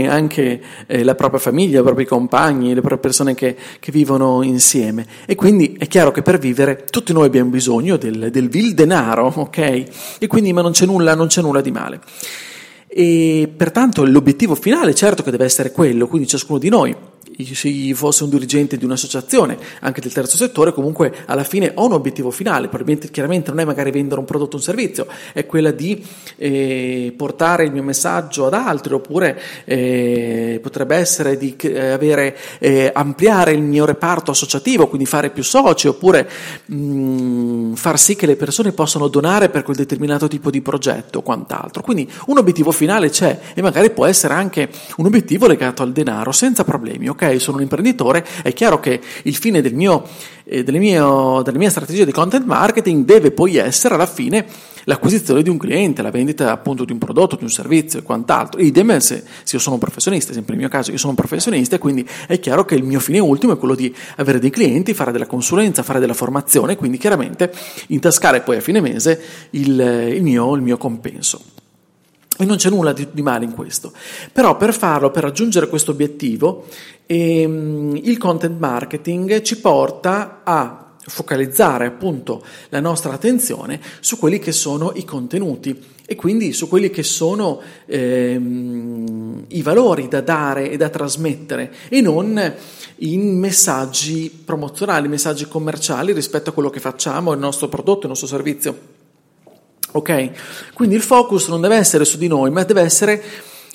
anche 0.07 0.61
eh, 0.88 1.03
la 1.03 1.15
propria 1.15 1.39
famiglia, 1.39 1.79
i 1.79 1.83
propri 1.83 2.05
compagni, 2.05 2.73
le 2.73 2.79
proprie 2.79 2.99
persone 2.99 3.35
che, 3.35 3.55
che, 3.79 3.91
vivono 3.91 4.41
insieme. 4.41 5.05
E 5.25 5.35
quindi 5.35 5.75
è 5.77 5.88
chiaro 5.88 6.11
che 6.11 6.21
per 6.21 6.39
vivere 6.39 6.85
tutti 6.89 7.13
noi 7.13 7.27
abbiamo 7.27 7.49
bisogno 7.49 7.97
del, 7.97 8.29
del 8.31 8.49
vil 8.49 8.73
denaro, 8.73 9.31
ok? 9.35 10.17
E 10.19 10.27
quindi 10.27 10.51
ma 10.51 10.61
non 10.61 10.71
c'è 10.71 10.85
nulla, 10.85 11.15
non 11.15 11.27
c'è 11.27 11.41
nulla 11.41 11.61
di 11.61 11.71
male. 11.71 11.99
E 12.93 13.49
pertanto 13.55 14.03
l'obiettivo 14.03 14.53
finale 14.55 14.93
certo 14.93 15.23
che 15.23 15.31
deve 15.31 15.45
essere 15.45 15.71
quello, 15.71 16.07
quindi 16.07 16.27
ciascuno 16.27 16.59
di 16.59 16.67
noi 16.67 16.95
se 17.53 17.93
fosse 17.93 18.23
un 18.23 18.29
dirigente 18.29 18.77
di 18.77 18.85
un'associazione, 18.85 19.57
anche 19.81 20.01
del 20.01 20.13
terzo 20.13 20.37
settore, 20.37 20.73
comunque 20.73 21.13
alla 21.25 21.43
fine 21.43 21.71
ho 21.75 21.85
un 21.85 21.93
obiettivo 21.93 22.31
finale, 22.31 22.67
probabilmente 22.67 23.09
chiaramente 23.09 23.49
non 23.49 23.59
è 23.59 23.65
magari 23.65 23.91
vendere 23.91 24.19
un 24.19 24.25
prodotto 24.25 24.55
o 24.55 24.57
un 24.57 24.63
servizio, 24.63 25.07
è 25.33 25.45
quella 25.45 25.71
di 25.71 26.03
eh, 26.37 27.13
portare 27.15 27.63
il 27.63 27.71
mio 27.71 27.83
messaggio 27.83 28.45
ad 28.45 28.53
altri, 28.53 28.93
oppure 28.93 29.39
eh, 29.65 30.59
potrebbe 30.61 30.95
essere 30.95 31.37
di 31.37 31.55
eh, 31.57 31.89
avere, 31.89 32.37
eh, 32.59 32.91
ampliare 32.93 33.51
il 33.53 33.61
mio 33.61 33.85
reparto 33.85 34.31
associativo, 34.31 34.87
quindi 34.87 35.05
fare 35.05 35.29
più 35.29 35.43
soci, 35.43 35.87
oppure 35.87 36.29
mh, 36.65 36.75
mm, 36.75 37.73
far 37.73 37.99
sì 37.99 38.15
che 38.15 38.25
le 38.25 38.35
persone 38.35 38.71
possano 38.71 39.07
donare 39.07 39.49
per 39.49 39.63
quel 39.63 39.75
determinato 39.75 40.27
tipo 40.27 40.49
di 40.49 40.61
progetto 40.61 41.19
o 41.19 41.21
quant'altro. 41.21 41.81
Quindi 41.81 42.09
un 42.27 42.37
obiettivo 42.37 42.71
finale 42.71 43.09
c'è 43.09 43.39
e 43.53 43.61
magari 43.61 43.91
può 43.91 44.05
essere 44.05 44.33
anche 44.33 44.69
un 44.97 45.05
obiettivo 45.05 45.47
legato 45.47 45.83
al 45.83 45.91
denaro, 45.91 46.31
senza 46.31 46.63
problemi, 46.63 47.07
ok? 47.09 47.20
Sono 47.39 47.57
un 47.57 47.63
imprenditore, 47.63 48.25
è 48.41 48.53
chiaro 48.53 48.79
che 48.79 49.00
il 49.23 49.35
fine 49.35 49.62
del 49.62 49.73
mio, 49.73 50.03
eh, 50.44 50.63
delle, 50.63 50.79
mie, 50.79 51.00
delle 51.44 51.57
mie 51.57 51.69
strategie 51.69 52.06
di 52.06 52.12
content 52.12 52.45
marketing 52.45 53.06
deve 53.06 53.31
poi 53.31 53.57
essere 53.57 53.95
alla 53.95 54.06
fine 54.06 54.45
l'acquisizione 54.85 55.44
di 55.44 55.50
un 55.50 55.57
cliente, 55.57 56.01
la 56.01 56.09
vendita 56.09 56.51
appunto 56.51 56.85
di 56.85 56.91
un 56.91 56.97
prodotto, 56.97 57.35
di 57.35 57.44
un 57.44 57.50
servizio 57.50 58.00
e 58.00 58.03
quant'altro. 58.03 58.59
Idem 58.59 58.97
se, 58.97 59.23
se 59.44 59.56
io 59.56 59.62
sono 59.62 59.75
un 59.75 59.81
professionista, 59.81 60.33
sempre 60.33 60.53
nel 60.53 60.62
mio 60.62 60.69
caso 60.69 60.91
io 60.91 60.97
sono 60.97 61.12
un 61.12 61.18
professionista 61.18 61.77
quindi 61.77 62.07
è 62.27 62.39
chiaro 62.39 62.65
che 62.65 62.75
il 62.75 62.83
mio 62.83 63.00
fine 63.00 63.19
ultimo 63.19 63.53
è 63.53 63.57
quello 63.57 63.75
di 63.75 63.94
avere 64.17 64.39
dei 64.39 64.50
clienti, 64.50 64.94
fare 64.94 65.12
della 65.12 65.27
consulenza, 65.27 65.83
fare 65.83 66.00
della 66.00 66.13
formazione, 66.13 66.75
quindi 66.75 66.97
chiaramente 66.97 67.51
intascare 67.88 68.41
poi 68.41 68.57
a 68.57 68.62
fine 68.62 68.81
mese 68.81 69.21
il, 69.51 69.79
il, 70.13 70.24
mio, 70.24 70.55
il 70.55 70.62
mio 70.62 70.77
compenso. 70.77 71.50
E 72.38 72.45
non 72.45 72.57
c'è 72.57 72.69
nulla 72.69 72.93
di, 72.93 73.07
di, 73.11 73.21
male 73.21 73.45
in 73.45 73.53
questo. 73.53 73.91
Però 74.31 74.57
per 74.57 74.73
farlo, 74.73 75.11
per 75.11 75.23
raggiungere 75.23 75.67
questo 75.67 75.91
obiettivo, 75.91 76.65
ehm, 77.05 78.00
il 78.01 78.17
content 78.17 78.57
marketing 78.57 79.41
ci 79.41 79.59
porta 79.59 80.41
a 80.43 80.81
focalizzare 81.03 81.85
appunto 81.88 82.43
la 82.69 82.79
nostra 82.79 83.13
attenzione 83.13 83.79
su 84.00 84.17
quelli 84.17 84.39
che 84.39 84.51
sono 84.51 84.91
i 84.95 85.03
contenuti 85.03 86.00
e 86.05 86.15
quindi 86.15 86.53
su 86.53 86.67
quelli 86.67 86.89
che 86.89 87.03
sono 87.03 87.61
ehm, 87.85 89.45
i 89.47 89.61
valori 89.61 90.07
da 90.07 90.21
dare 90.21 90.69
e 90.69 90.77
da 90.77 90.89
trasmettere 90.89 91.73
e 91.89 92.01
non 92.01 92.53
in 92.97 93.39
messaggi 93.39 94.29
promozionali, 94.29 95.07
messaggi 95.07 95.47
commerciali 95.47 96.13
rispetto 96.13 96.50
a 96.50 96.53
quello 96.53 96.69
che 96.69 96.79
facciamo, 96.79 97.31
il 97.31 97.39
nostro 97.39 97.67
prodotto, 97.67 98.01
il 98.01 98.09
nostro 98.09 98.27
servizio. 98.27 98.90
Ok? 99.91 100.71
Quindi 100.74 100.95
il 100.95 101.01
focus 101.01 101.48
non 101.48 101.62
deve 101.62 101.75
essere 101.75 102.05
su 102.05 102.17
di 102.17 102.27
noi, 102.27 102.50
ma 102.51 102.63
deve 102.63 102.81
essere 102.81 103.24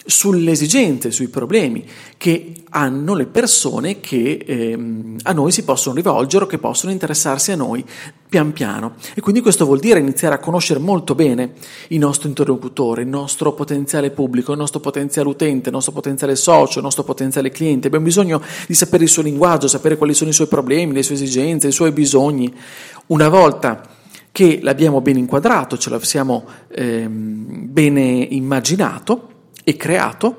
sulle 0.09 0.53
esigenze, 0.53 1.11
sui 1.11 1.27
problemi 1.27 1.85
che 2.17 2.53
hanno 2.71 3.15
le 3.15 3.27
persone 3.27 3.99
che 3.99 4.45
ehm, 4.47 5.17
a 5.25 5.33
noi 5.33 5.51
si 5.51 5.65
possono 5.65 5.97
rivolgere 5.97 6.45
o 6.45 6.47
che 6.47 6.59
possono 6.59 6.93
interessarsi 6.93 7.51
a 7.51 7.57
noi 7.57 7.85
pian 8.29 8.53
piano. 8.53 8.95
E 9.15 9.21
quindi 9.21 9.41
questo 9.41 9.65
vuol 9.65 9.81
dire 9.81 9.99
iniziare 9.99 10.37
a 10.37 10.39
conoscere 10.39 10.79
molto 10.79 11.17
bene 11.17 11.55
il 11.89 11.99
nostro 11.99 12.29
interlocutore, 12.29 13.03
il 13.03 13.09
nostro 13.09 13.53
potenziale 13.53 14.11
pubblico, 14.11 14.53
il 14.53 14.59
nostro 14.59 14.79
potenziale 14.79 15.29
utente, 15.29 15.71
il 15.71 15.75
nostro 15.75 15.93
potenziale 15.93 16.37
socio, 16.37 16.79
il 16.79 16.85
nostro 16.85 17.03
potenziale 17.03 17.51
cliente. 17.51 17.89
Abbiamo 17.89 18.05
bisogno 18.05 18.41
di 18.69 18.75
sapere 18.75 19.05
il 19.05 19.11
suo 19.11 19.23
linguaggio, 19.23 19.67
sapere 19.67 19.97
quali 19.97 20.15
sono 20.15 20.31
i 20.31 20.35
suoi 20.35 20.47
problemi, 20.47 20.93
le 20.93 21.03
sue 21.03 21.15
esigenze, 21.17 21.69
i 21.69 21.73
suoi 21.73 21.91
bisogni. 21.91 22.53
Una 23.07 23.29
volta 23.29 23.96
che 24.37 24.59
l'abbiamo 24.61 25.01
ben 25.01 25.17
inquadrato, 25.17 25.79
ce 25.79 25.89
l'abbiamo 25.89 26.45
ehm, 26.69 27.73
bene 27.73 28.03
immaginato 28.03 29.29
e 29.65 29.77
creato, 29.77 30.37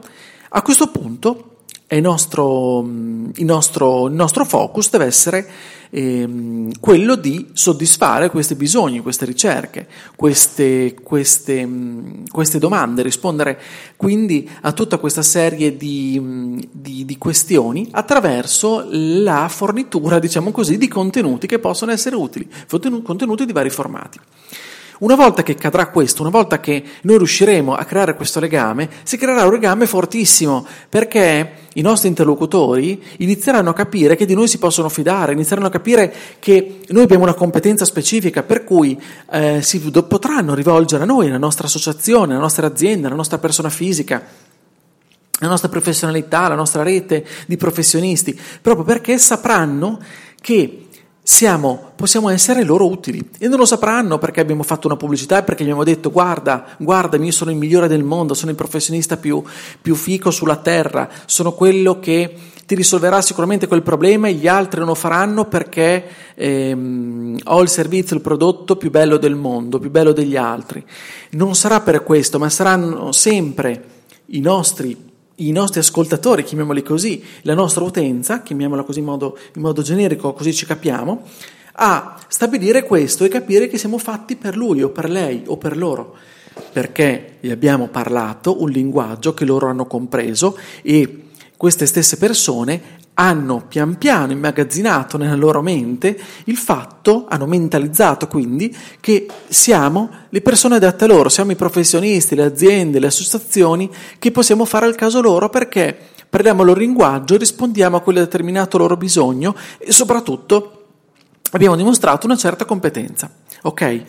a 0.50 0.62
questo 0.62 0.92
punto 0.92 1.62
nostro, 2.00 2.82
il, 2.82 3.44
nostro, 3.44 4.06
il 4.06 4.14
nostro, 4.14 4.46
focus 4.46 4.92
deve 4.92 5.06
essere 5.06 5.50
ehm, 5.90 6.72
quello 6.80 7.16
di 7.16 7.48
soddisfare 7.54 8.30
questi 8.30 8.56
bisogni, 8.56 9.00
queste 9.00 9.26
ricerche, 9.26 9.88
queste, 10.16 10.96
queste, 11.02 11.66
mh, 11.66 12.30
queste, 12.30 12.60
domande, 12.60 13.02
rispondere 13.02 13.60
quindi 13.96 14.50
a 14.62 14.72
tutta 14.72 14.98
questa 14.98 15.22
serie 15.22 15.76
di, 15.78 16.20
mh, 16.20 16.70
di, 16.72 17.06
di 17.06 17.18
questioni 17.18 17.88
attraverso 17.92 18.86
la 18.90 19.48
fornitura, 19.50 20.20
diciamo 20.20 20.52
così, 20.52 20.78
di 20.78 20.88
contenuti 20.88 21.48
che 21.48 21.60
possono 21.60 21.92
essere 21.92 22.16
utili, 22.16 22.48
contenuti 23.04 23.46
di 23.46 23.54
vari 23.54 23.70
formati. 23.70 24.20
Una 25.00 25.16
volta 25.16 25.44
che 25.44 25.54
cadrà 25.56 25.88
questo, 25.90 26.22
una 26.22 26.32
volta 26.32 26.60
che 26.60 26.84
noi 27.02 27.18
riusciremo 27.18 27.76
a 27.76 27.84
creare 27.86 28.16
questo 28.16 28.40
legame, 28.40 28.90
si 29.04 29.18
creerà 29.18 29.46
un 29.46 29.52
legame 29.52 29.86
fortissimo, 29.86 30.66
perché 30.90 31.52
i 31.74 31.82
nostri 31.82 32.08
interlocutori 32.08 33.04
inizieranno 33.18 33.70
a 33.70 33.74
capire 33.74 34.16
che 34.16 34.26
di 34.26 34.34
noi 34.34 34.48
si 34.48 34.58
possono 34.58 34.90
fidare, 34.90 35.34
inizieranno 35.34 35.68
a 35.68 35.72
capire 35.72 36.12
che 36.40 36.80
noi 36.88 37.04
abbiamo 37.04 37.24
una 37.24 37.36
competenza 37.36 37.86
specifica, 37.86 38.42
per 38.42 38.64
cui 38.64 39.00
eh, 39.32 39.62
si 39.62 39.80
potranno 39.80 40.56
rivolgere 40.56 41.04
a 41.04 41.06
noi, 41.06 41.28
alla 41.28 41.38
nostra 41.38 41.68
associazione, 41.68 42.34
alla 42.34 42.42
nostra 42.42 42.66
azienda, 42.66 43.08
alla 43.08 43.16
nostra 43.16 43.38
persona 43.38 43.70
fisica 43.70 44.46
la 45.40 45.48
nostra 45.48 45.70
professionalità, 45.70 46.48
la 46.48 46.56
nostra 46.56 46.82
rete 46.82 47.24
di 47.46 47.58
professionisti, 47.58 48.40
proprio 48.60 48.84
perché 48.84 49.20
sapranno 49.20 50.00
che 50.42 50.87
siamo, 51.30 51.92
possiamo 51.98 52.30
essere 52.30 52.64
loro 52.64 52.90
utili 52.90 53.22
e 53.38 53.50
non 53.50 53.60
lo 53.60 53.66
sapranno 53.66 54.18
perché 54.18 54.40
abbiamo 54.40 54.64
fatto 54.64 54.88
una 54.88 54.96
pubblicità 54.96 55.40
e 55.40 55.44
perché 55.44 55.64
gli 55.64 55.66
abbiamo 55.66 55.84
detto 55.84 56.10
guarda, 56.10 56.68
guardami, 56.78 57.26
io 57.26 57.32
sono 57.34 57.52
il 57.52 57.58
migliore 57.58 57.90
del 57.90 58.06
mondo, 58.06 58.34
sono 58.34 58.52
il 58.52 58.56
professionista 58.56 59.18
più, 59.18 59.44
più 59.82 59.94
fico 59.96 60.32
sulla 60.32 60.56
terra, 60.56 61.10
sono 61.26 61.52
quello 61.52 62.00
che 62.00 62.34
ti 62.66 62.76
risolverà 62.76 63.22
sicuramente 63.22 63.68
quel 63.68 63.82
problema 63.82 64.30
e 64.30 64.36
gli 64.36 64.48
altri 64.48 64.80
non 64.80 64.88
lo 64.88 64.96
faranno 64.96 65.44
perché 65.44 66.06
ehm, 66.34 67.40
ho 67.44 67.62
il 67.62 67.70
servizio, 67.70 68.16
il 68.16 68.22
prodotto 68.22 68.78
più 68.78 68.90
bello 68.90 69.18
del 69.18 69.36
mondo, 69.36 69.80
più 69.80 69.92
bello 69.92 70.14
degli 70.14 70.38
altri. 70.38 70.82
Non 71.32 71.56
sarà 71.56 71.82
per 71.82 72.04
questo, 72.04 72.40
ma 72.40 72.50
saranno 72.50 73.12
sempre 73.12 73.84
i 74.28 74.40
nostri 74.40 75.07
i 75.40 75.52
nostri 75.52 75.80
ascoltatori, 75.80 76.44
chiamiamoli 76.44 76.82
così, 76.82 77.24
la 77.42 77.54
nostra 77.54 77.84
utenza, 77.84 78.42
chiamiamola 78.42 78.84
così 78.84 79.00
in 79.00 79.06
modo, 79.06 79.38
in 79.56 79.62
modo 79.62 79.82
generico, 79.82 80.34
così 80.34 80.54
ci 80.54 80.66
capiamo, 80.66 81.24
a 81.80 82.20
stabilire 82.28 82.84
questo 82.84 83.24
e 83.24 83.30
capire 83.30 83.68
che 83.68 83.78
siamo 83.78 83.98
fatti 83.98 84.36
per 84.36 84.58
lui 84.58 84.82
o 84.82 84.90
per 84.90 85.10
lei 85.10 85.44
o 85.46 85.58
per 85.58 85.78
loro, 85.78 86.16
perché 86.72 87.38
gli 87.40 87.52
abbiamo 87.52 87.88
parlato 87.88 88.62
un 88.62 88.70
linguaggio 88.70 89.34
che 89.34 89.46
loro 89.46 89.68
hanno 89.68 89.86
compreso 89.86 90.58
e 90.82 91.24
queste 91.56 91.86
stesse 91.86 92.18
persone 92.18 92.97
hanno 93.20 93.66
pian 93.68 93.98
piano 93.98 94.32
immagazzinato 94.32 95.18
nella 95.18 95.36
loro 95.36 95.62
mente 95.62 96.20
il 96.46 96.56
fatto, 96.56 97.26
hanno 97.28 97.48
mentalizzato 97.48 98.28
quindi 98.28 98.76
che 99.00 99.26
siamo 99.48 100.10
le 100.30 100.42
persone 100.42 100.76
adatte 100.76 101.06
a 101.06 101.08
loro, 101.08 101.30
siamo 101.30 101.52
i 101.52 101.56
professionisti, 101.56 102.36
le 102.36 102.44
aziende, 102.44 103.00
le 103.00 103.08
associazioni 103.08 103.90
che 104.20 104.32
possiamo 104.32 104.66
fare 104.66 104.86
al 104.86 104.96
caso 104.96 105.20
loro 105.22 105.50
perché 105.50 105.98
parliamo 106.30 106.62
il 106.62 106.68
loro 106.68 106.80
linguaggio, 106.80 107.38
rispondiamo 107.38 107.98
a 107.98 108.02
quel 108.02 108.18
determinato 108.18 108.78
loro 108.78 108.98
bisogno 108.98 109.56
e 109.80 109.92
soprattutto 109.92 110.86
abbiamo 111.52 111.76
dimostrato 111.76 112.28
una 112.28 112.38
certa 112.38 112.66
competenza. 112.66 113.32
Ok? 113.64 114.02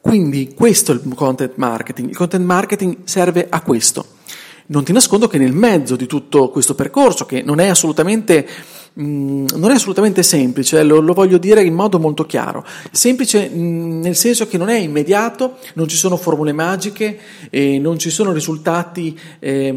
Quindi 0.00 0.54
questo 0.54 0.92
è 0.92 0.94
il 0.94 1.14
content 1.14 1.52
marketing. 1.56 2.08
Il 2.08 2.16
content 2.16 2.44
marketing 2.44 2.98
serve 3.04 3.46
a 3.50 3.60
questo 3.60 4.16
non 4.70 4.84
ti 4.84 4.92
nascondo 4.92 5.28
che 5.28 5.38
nel 5.38 5.52
mezzo 5.52 5.96
di 5.96 6.06
tutto 6.06 6.48
questo 6.50 6.74
percorso, 6.74 7.24
che 7.24 7.42
non 7.42 7.58
è 7.60 7.68
assolutamente, 7.68 8.46
mh, 8.92 9.02
mm, 9.02 9.46
non 9.54 9.70
è 9.70 9.74
assolutamente 9.74 10.22
semplice, 10.22 10.82
lo, 10.82 11.00
lo, 11.00 11.14
voglio 11.14 11.38
dire 11.38 11.62
in 11.62 11.74
modo 11.74 11.98
molto 11.98 12.26
chiaro, 12.26 12.64
semplice 12.90 13.48
mh, 13.48 13.58
mm, 13.58 14.00
nel 14.02 14.16
senso 14.16 14.46
che 14.46 14.58
non 14.58 14.68
è 14.68 14.76
immediato, 14.76 15.56
non 15.74 15.88
ci 15.88 15.96
sono 15.96 16.16
formule 16.16 16.52
magiche, 16.52 17.18
eh, 17.50 17.78
non 17.78 17.98
ci 17.98 18.10
sono 18.10 18.32
risultati 18.32 19.18
eh, 19.38 19.72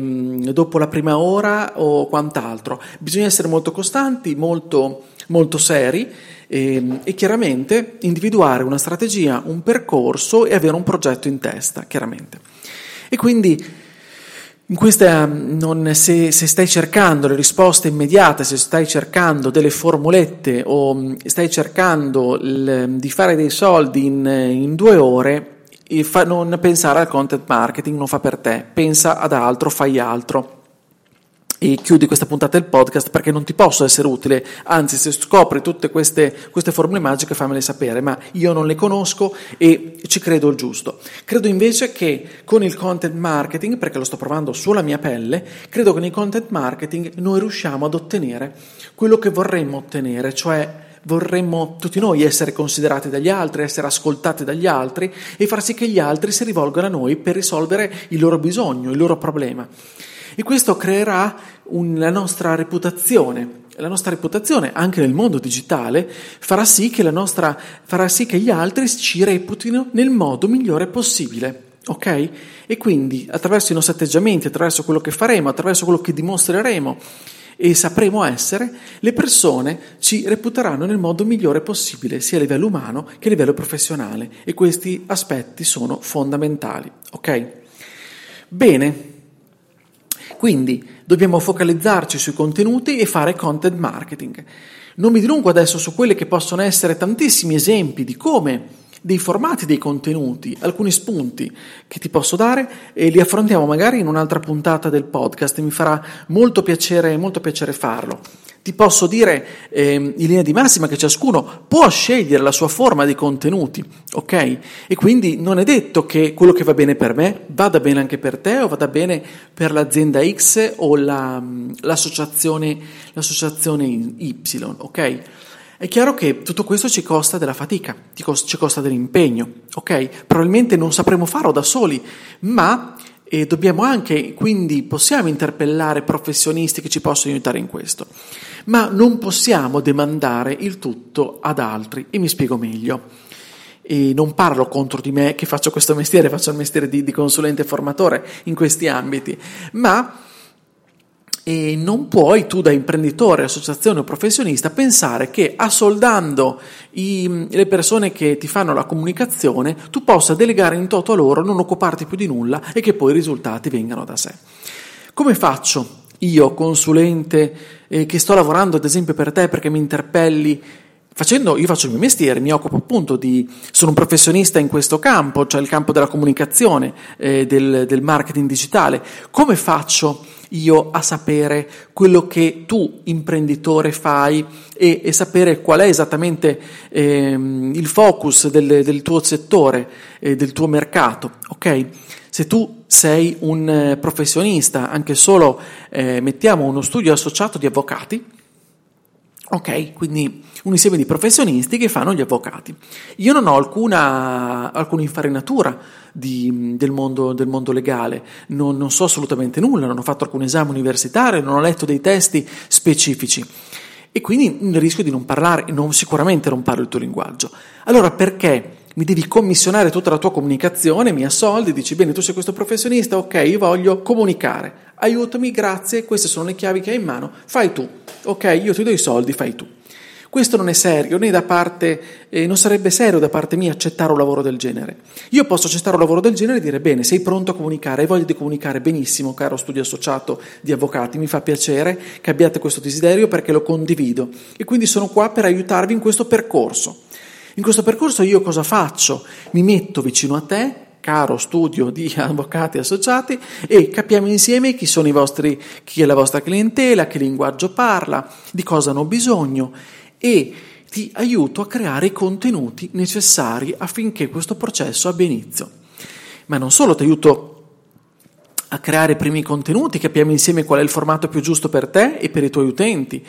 dopo 0.51 0.77
la 0.77 0.87
prima 0.87 1.17
ora 1.17 1.73
o 1.75 2.07
quant'altro, 2.07 2.81
bisogna 2.99 3.25
essere 3.27 3.47
molto 3.47 3.71
costanti, 3.71 4.35
molto, 4.35 5.03
molto 5.27 5.57
seri 5.57 6.09
e, 6.47 6.99
e, 7.05 7.13
chiaramente 7.13 7.97
individuare 8.01 8.63
una 8.63 8.77
strategia, 8.77 9.41
un 9.45 9.63
percorso 9.63 10.45
e 10.45 10.53
avere 10.53 10.75
un 10.75 10.83
progetto 10.83 11.29
in 11.29 11.39
testa, 11.39 11.85
chiaramente. 11.87 12.39
E 13.07 13.15
quindi 13.15 13.51
in 13.51 13.80
questa, 14.75 15.25
non, 15.25 15.93
se, 15.93 16.31
se, 16.31 16.47
stai 16.47 16.67
cercando 16.67 17.27
le 17.27 17.35
risposte 17.35 17.89
immediate, 17.89 18.43
se 18.43 18.57
stai 18.57 18.87
cercando 18.87 19.49
delle 19.49 19.69
formulette 19.69 20.63
o 20.65 20.93
mm, 20.93 21.15
stai 21.25 21.49
cercando 21.49 22.37
il, 22.41 22.95
di 22.97 23.09
fare 23.09 23.35
dei 23.35 23.49
soldi 23.49 24.05
in, 24.05 24.25
in 24.25 24.75
due 24.75 24.95
ore, 24.95 25.63
fa, 26.03 26.23
non 26.23 26.57
pensare 26.61 26.99
al 26.99 27.07
content 27.07 27.43
marketing, 27.47 27.97
non 27.97 28.07
fa 28.07 28.19
per 28.19 28.37
te, 28.37 28.63
pensa 28.73 29.19
ad 29.19 29.33
altro, 29.33 29.69
fai 29.69 29.99
altro 29.99 30.60
e 31.63 31.75
chiudi 31.75 32.07
questa 32.07 32.25
puntata 32.25 32.57
del 32.57 32.67
podcast 32.67 33.11
perché 33.11 33.31
non 33.31 33.43
ti 33.43 33.53
posso 33.53 33.85
essere 33.85 34.07
utile, 34.07 34.43
anzi 34.63 34.97
se 34.97 35.11
scopri 35.11 35.61
tutte 35.61 35.91
queste, 35.91 36.35
queste 36.49 36.71
formule 36.71 36.97
magiche 36.99 37.35
fammele 37.35 37.61
sapere, 37.61 38.01
ma 38.01 38.17
io 38.31 38.51
non 38.51 38.65
le 38.65 38.73
conosco 38.73 39.35
e 39.59 39.97
ci 40.07 40.19
credo 40.19 40.49
il 40.49 40.55
giusto. 40.55 40.97
Credo 41.23 41.47
invece 41.47 41.91
che 41.91 42.27
con 42.45 42.63
il 42.63 42.75
content 42.75 43.13
marketing, 43.13 43.77
perché 43.77 43.99
lo 43.99 44.05
sto 44.05 44.17
provando 44.17 44.53
sulla 44.53 44.81
mia 44.81 44.97
pelle, 44.97 45.45
credo 45.69 45.93
che 45.93 45.99
nel 45.99 46.09
content 46.09 46.49
marketing 46.49 47.13
noi 47.17 47.41
riusciamo 47.41 47.85
ad 47.85 47.93
ottenere 47.93 48.55
quello 48.95 49.19
che 49.19 49.29
vorremmo 49.29 49.77
ottenere, 49.77 50.33
cioè 50.33 50.89
vorremmo 51.03 51.77
tutti 51.79 51.99
noi 51.99 52.23
essere 52.23 52.53
considerati 52.53 53.07
dagli 53.09 53.29
altri, 53.29 53.61
essere 53.61 53.85
ascoltati 53.85 54.43
dagli 54.43 54.65
altri 54.65 55.13
e 55.37 55.45
far 55.45 55.61
sì 55.61 55.75
che 55.75 55.87
gli 55.87 55.99
altri 55.99 56.31
si 56.31 56.43
rivolgano 56.43 56.87
a 56.87 56.89
noi 56.89 57.17
per 57.17 57.35
risolvere 57.35 57.93
il 58.07 58.19
loro 58.19 58.39
bisogno, 58.39 58.89
il 58.89 58.97
loro 58.97 59.17
problema. 59.17 59.67
E 60.35 60.43
questo 60.43 60.77
creerà 60.77 61.35
un, 61.63 61.97
la 61.97 62.09
nostra 62.09 62.55
reputazione. 62.55 63.59
La 63.77 63.87
nostra 63.87 64.11
reputazione, 64.11 64.71
anche 64.73 64.99
nel 64.99 65.13
mondo 65.13 65.39
digitale, 65.39 66.07
farà 66.39 66.65
sì 66.65 66.89
che, 66.89 67.03
nostra, 67.09 67.57
farà 67.83 68.07
sì 68.07 68.25
che 68.25 68.37
gli 68.37 68.49
altri 68.49 68.87
ci 68.87 69.23
reputino 69.23 69.87
nel 69.91 70.09
modo 70.09 70.47
migliore 70.47 70.87
possibile. 70.87 71.69
Ok? 71.87 72.29
E 72.67 72.77
quindi 72.77 73.27
attraverso 73.31 73.71
i 73.71 73.75
nostri 73.75 73.93
atteggiamenti, 73.93 74.47
attraverso 74.47 74.83
quello 74.83 74.99
che 74.99 75.09
faremo, 75.09 75.49
attraverso 75.49 75.85
quello 75.85 75.99
che 75.99 76.13
dimostreremo 76.13 76.97
e 77.55 77.73
sapremo 77.73 78.23
essere, 78.23 78.71
le 78.99 79.13
persone 79.13 79.79
ci 79.99 80.27
reputeranno 80.27 80.85
nel 80.85 80.97
modo 80.97 81.25
migliore 81.25 81.61
possibile, 81.61 82.19
sia 82.19 82.37
a 82.37 82.41
livello 82.41 82.67
umano 82.67 83.07
che 83.19 83.27
a 83.27 83.31
livello 83.31 83.53
professionale. 83.53 84.29
E 84.43 84.53
questi 84.53 85.03
aspetti 85.07 85.63
sono 85.63 85.99
fondamentali. 86.01 86.91
Ok? 87.11 87.47
Bene. 88.47 89.19
Quindi 90.41 90.83
dobbiamo 91.05 91.37
focalizzarci 91.37 92.17
sui 92.17 92.33
contenuti 92.33 92.97
e 92.97 93.05
fare 93.05 93.35
content 93.35 93.77
marketing. 93.77 94.43
Non 94.95 95.11
mi 95.11 95.19
dilungo 95.19 95.49
adesso 95.49 95.77
su 95.77 95.93
quelli 95.93 96.15
che 96.15 96.25
possono 96.25 96.63
essere 96.63 96.97
tantissimi 96.97 97.53
esempi 97.53 98.03
di 98.03 98.17
come 98.17 98.63
dei 99.01 99.19
formati 99.19 99.67
dei 99.67 99.77
contenuti, 99.77 100.57
alcuni 100.61 100.89
spunti 100.89 101.55
che 101.87 101.99
ti 101.99 102.09
posso 102.09 102.35
dare 102.35 102.67
e 102.93 103.09
li 103.09 103.19
affrontiamo 103.19 103.67
magari 103.67 103.99
in 103.99 104.07
un'altra 104.07 104.39
puntata 104.39 104.89
del 104.89 105.03
podcast 105.03 105.59
mi 105.59 105.69
farà 105.69 106.03
molto 106.29 106.63
piacere, 106.63 107.15
molto 107.17 107.39
piacere 107.39 107.71
farlo. 107.71 108.19
Ti 108.63 108.73
posso 108.73 109.07
dire 109.07 109.69
eh, 109.69 109.93
in 109.93 110.13
linea 110.15 110.43
di 110.43 110.53
massima 110.53 110.87
che 110.87 110.95
ciascuno 110.95 111.65
può 111.67 111.89
scegliere 111.89 112.43
la 112.43 112.51
sua 112.51 112.67
forma 112.67 113.05
di 113.05 113.15
contenuti, 113.15 113.83
ok? 114.13 114.57
E 114.87 114.95
quindi 114.95 115.41
non 115.41 115.57
è 115.57 115.63
detto 115.63 116.05
che 116.05 116.35
quello 116.35 116.53
che 116.53 116.63
va 116.63 116.75
bene 116.75 116.93
per 116.93 117.15
me 117.15 117.45
vada 117.47 117.79
bene 117.79 118.01
anche 118.01 118.19
per 118.19 118.37
te 118.37 118.59
o 118.59 118.67
vada 118.67 118.87
bene 118.87 119.21
per 119.51 119.71
l'azienda 119.71 120.21
X 120.23 120.73
o 120.75 120.95
la, 120.95 121.41
l'associazione, 121.79 122.77
l'associazione 123.13 123.85
Y, 123.85 124.35
ok? 124.77 125.19
È 125.81 125.87
chiaro 125.87 126.13
che 126.13 126.43
tutto 126.43 126.63
questo 126.63 126.87
ci 126.87 127.01
costa 127.01 127.39
della 127.39 127.55
fatica, 127.55 127.95
ci 128.13 128.57
costa 128.57 128.81
dell'impegno, 128.81 129.51
ok? 129.73 130.25
Probabilmente 130.27 130.77
non 130.77 130.93
sapremo 130.93 131.25
farlo 131.25 131.51
da 131.51 131.63
soli, 131.63 131.99
ma 132.41 132.95
e 133.33 133.47
dobbiamo 133.47 133.83
anche, 133.83 134.33
quindi 134.33 134.83
possiamo 134.83 135.29
interpellare 135.29 136.01
professionisti 136.01 136.81
che 136.81 136.89
ci 136.89 136.99
possono 136.99 137.33
aiutare 137.33 137.59
in 137.59 137.67
questo, 137.67 138.07
ma 138.65 138.89
non 138.89 139.19
possiamo 139.19 139.79
demandare 139.79 140.53
il 140.59 140.79
tutto 140.79 141.39
ad 141.41 141.59
altri. 141.59 142.07
E 142.09 142.19
mi 142.19 142.27
spiego 142.27 142.57
meglio. 142.57 143.03
E 143.83 144.11
non 144.13 144.33
parlo 144.33 144.67
contro 144.67 144.99
di 144.99 145.13
me 145.13 145.33
che 145.35 145.45
faccio 145.45 145.71
questo 145.71 145.95
mestiere, 145.95 146.27
faccio 146.27 146.49
il 146.49 146.57
mestiere 146.57 146.89
di, 146.89 147.05
di 147.05 147.11
consulente 147.13 147.63
formatore 147.63 148.27
in 148.43 148.53
questi 148.53 148.89
ambiti, 148.89 149.37
ma 149.71 150.13
e 151.43 151.75
non 151.75 152.07
puoi 152.07 152.45
tu 152.45 152.61
da 152.61 152.71
imprenditore, 152.71 153.43
associazione 153.43 153.99
o 153.99 154.03
professionista 154.03 154.69
pensare 154.69 155.31
che 155.31 155.53
assoldando 155.55 156.59
i, 156.91 157.47
le 157.49 157.65
persone 157.65 158.11
che 158.11 158.37
ti 158.37 158.47
fanno 158.47 158.73
la 158.73 158.85
comunicazione 158.85 159.75
tu 159.89 160.03
possa 160.03 160.35
delegare 160.35 160.75
in 160.75 160.87
toto 160.87 161.13
a 161.13 161.15
loro, 161.15 161.43
non 161.43 161.59
occuparti 161.59 162.05
più 162.05 162.17
di 162.17 162.27
nulla 162.27 162.61
e 162.73 162.81
che 162.81 162.93
poi 162.93 163.11
i 163.11 163.15
risultati 163.15 163.69
vengano 163.69 164.05
da 164.05 164.15
sé. 164.15 164.33
Come 165.13 165.33
faccio 165.33 165.99
io, 166.19 166.53
consulente, 166.53 167.55
eh, 167.87 168.05
che 168.05 168.19
sto 168.19 168.35
lavorando 168.35 168.77
ad 168.77 168.85
esempio 168.85 169.13
per 169.13 169.31
te 169.31 169.47
perché 169.47 169.69
mi 169.69 169.79
interpelli 169.79 170.61
Facendo, 171.13 171.57
io 171.57 171.67
faccio 171.67 171.87
il 171.87 171.91
mio 171.91 171.99
mestiere, 171.99 172.39
mi 172.39 172.53
occupo 172.53 172.77
appunto 172.77 173.17
di, 173.17 173.47
sono 173.71 173.89
un 173.89 173.95
professionista 173.95 174.59
in 174.59 174.69
questo 174.69 174.97
campo, 174.97 175.45
cioè 175.45 175.59
il 175.59 175.67
campo 175.67 175.91
della 175.91 176.07
comunicazione, 176.07 176.93
eh, 177.17 177.45
del, 177.45 177.85
del 177.85 178.01
marketing 178.01 178.47
digitale. 178.47 179.03
Come 179.29 179.57
faccio 179.57 180.23
io 180.53 180.91
a 180.91 181.01
sapere 181.01 181.69
quello 181.93 182.27
che 182.27 182.63
tu, 182.65 183.01
imprenditore, 183.05 183.91
fai 183.91 184.45
e, 184.75 185.01
e 185.03 185.11
sapere 185.11 185.61
qual 185.61 185.81
è 185.81 185.85
esattamente 185.85 186.59
ehm, 186.89 187.71
il 187.75 187.87
focus 187.87 188.49
del, 188.49 188.83
del 188.83 189.01
tuo 189.01 189.21
settore, 189.21 189.87
eh, 190.19 190.35
del 190.35 190.51
tuo 190.51 190.67
mercato, 190.67 191.33
ok? 191.49 191.85
Se 192.29 192.47
tu 192.47 192.83
sei 192.87 193.35
un 193.39 193.69
eh, 193.69 193.97
professionista, 193.97 194.89
anche 194.89 195.15
solo 195.15 195.59
eh, 195.89 196.21
mettiamo 196.21 196.65
uno 196.65 196.81
studio 196.81 197.13
associato 197.13 197.57
di 197.57 197.65
avvocati, 197.65 198.23
ok? 199.51 199.93
Quindi 199.93 200.43
un 200.63 200.71
insieme 200.71 200.97
di 200.97 201.05
professionisti 201.05 201.77
che 201.77 201.89
fanno 201.89 202.13
gli 202.13 202.21
avvocati. 202.21 202.75
Io 203.17 203.33
non 203.33 203.47
ho 203.47 203.55
alcuna, 203.55 204.71
alcuna 204.71 205.01
infarinatura 205.01 205.77
di, 206.11 206.75
del, 206.77 206.91
mondo, 206.91 207.33
del, 207.33 207.47
mondo, 207.47 207.71
legale, 207.71 208.23
non, 208.47 208.77
non 208.77 208.91
so 208.91 209.05
assolutamente 209.05 209.59
nulla, 209.59 209.87
non 209.87 209.97
ho 209.97 210.03
fatto 210.03 210.23
alcun 210.23 210.43
esame 210.43 210.69
universitario, 210.69 211.41
non 211.41 211.55
ho 211.55 211.61
letto 211.61 211.85
dei 211.85 212.01
testi 212.01 212.47
specifici 212.67 213.45
e 214.13 214.19
quindi 214.19 214.77
rischio 214.77 215.03
di 215.03 215.11
non 215.11 215.25
parlare, 215.25 215.65
non, 215.71 215.93
sicuramente 215.93 216.49
non 216.49 216.63
parlo 216.63 216.83
il 216.83 216.89
tuo 216.89 216.99
linguaggio. 216.99 217.49
Allora 217.85 218.11
perché 218.11 218.79
mi 218.95 219.05
devi 219.05 219.25
commissionare 219.25 219.89
tutta 219.89 220.09
la 220.09 220.17
tua 220.17 220.31
comunicazione, 220.31 221.13
mi 221.13 221.29
soldi, 221.29 221.71
dici 221.71 221.95
bene 221.95 222.11
tu 222.11 222.21
sei 222.21 222.33
questo 222.33 222.51
professionista, 222.51 223.17
ok, 223.17 223.41
io 223.45 223.57
voglio 223.57 224.01
comunicare, 224.01 224.73
aiutami, 224.95 225.51
grazie, 225.51 226.03
queste 226.03 226.27
sono 226.27 226.47
le 226.47 226.55
chiavi 226.55 226.81
che 226.81 226.91
hai 226.91 226.97
in 226.97 227.05
mano, 227.05 227.31
fai 227.45 227.71
tu, 227.71 227.87
ok, 228.23 228.61
io 228.63 228.73
ti 228.73 228.83
do 228.83 228.89
i 228.89 228.97
soldi, 228.97 229.33
fai 229.33 229.55
tu. 229.55 229.67
Questo 230.31 230.55
non 230.55 230.69
è 230.69 230.73
serio, 230.73 231.17
né 231.17 231.29
da 231.29 231.41
parte, 231.41 232.27
eh, 232.29 232.47
non 232.47 232.55
sarebbe 232.55 232.89
serio 232.89 233.19
da 233.19 233.27
parte 233.27 233.57
mia 233.57 233.73
accettare 233.73 234.13
un 234.13 234.17
lavoro 234.17 234.41
del 234.41 234.55
genere. 234.55 234.95
Io 235.31 235.43
posso 235.43 235.67
accettare 235.67 235.97
un 235.97 236.01
lavoro 236.01 236.21
del 236.21 236.33
genere 236.33 236.59
e 236.59 236.61
dire 236.61 236.79
bene, 236.79 237.03
sei 237.03 237.19
pronto 237.19 237.51
a 237.51 237.53
comunicare, 237.53 238.03
hai 238.03 238.07
voglia 238.07 238.23
di 238.23 238.33
comunicare 238.33 238.79
benissimo, 238.79 239.33
caro 239.33 239.57
studio 239.57 239.81
associato 239.81 240.41
di 240.61 240.71
avvocati, 240.71 241.17
mi 241.17 241.27
fa 241.27 241.41
piacere 241.41 241.99
che 242.21 242.29
abbiate 242.29 242.59
questo 242.59 242.79
desiderio 242.79 243.27
perché 243.27 243.51
lo 243.51 243.61
condivido 243.61 244.29
e 244.55 244.63
quindi 244.63 244.85
sono 244.85 245.07
qua 245.07 245.31
per 245.31 245.43
aiutarvi 245.43 245.91
in 245.91 245.99
questo 245.99 246.25
percorso. 246.25 247.01
In 247.55 247.63
questo 247.63 247.83
percorso 247.83 248.23
io 248.23 248.41
cosa 248.41 248.63
faccio? 248.63 249.25
Mi 249.51 249.63
metto 249.63 250.01
vicino 250.01 250.35
a 250.37 250.41
te, 250.41 250.75
caro 251.01 251.37
studio 251.37 251.89
di 251.89 252.13
avvocati 252.15 252.77
associati 252.77 253.37
e 253.67 253.89
capiamo 253.89 254.27
insieme 254.27 254.75
chi 254.75 254.85
sono 254.85 255.09
i 255.09 255.11
vostri, 255.11 255.61
chi 255.83 256.01
è 256.01 256.05
la 256.05 256.15
vostra 256.15 256.41
clientela, 256.41 257.07
che 257.07 257.17
linguaggio 257.17 257.71
parla, 257.73 258.25
di 258.51 258.63
cosa 258.63 258.91
hanno 258.91 259.03
bisogno 259.03 259.73
e 260.17 260.53
ti 260.89 261.11
aiuto 261.15 261.61
a 261.61 261.67
creare 261.67 262.07
i 262.07 262.11
contenuti 262.11 262.89
necessari 262.93 263.73
affinché 263.77 264.29
questo 264.29 264.55
processo 264.55 265.09
abbia 265.09 265.25
inizio. 265.25 265.69
Ma 266.45 266.57
non 266.57 266.71
solo 266.71 266.95
ti 266.95 267.03
aiuto 267.03 267.51
a 268.73 268.79
creare 268.79 269.13
i 269.13 269.17
primi 269.17 269.41
contenuti, 269.41 269.99
capiamo 269.99 270.31
insieme 270.31 270.63
qual 270.63 270.79
è 270.79 270.83
il 270.83 270.89
formato 270.89 271.27
più 271.27 271.41
giusto 271.41 271.67
per 271.67 271.87
te 271.87 272.17
e 272.17 272.29
per 272.29 272.43
i 272.43 272.49
tuoi 272.49 272.67
utenti, 272.67 273.25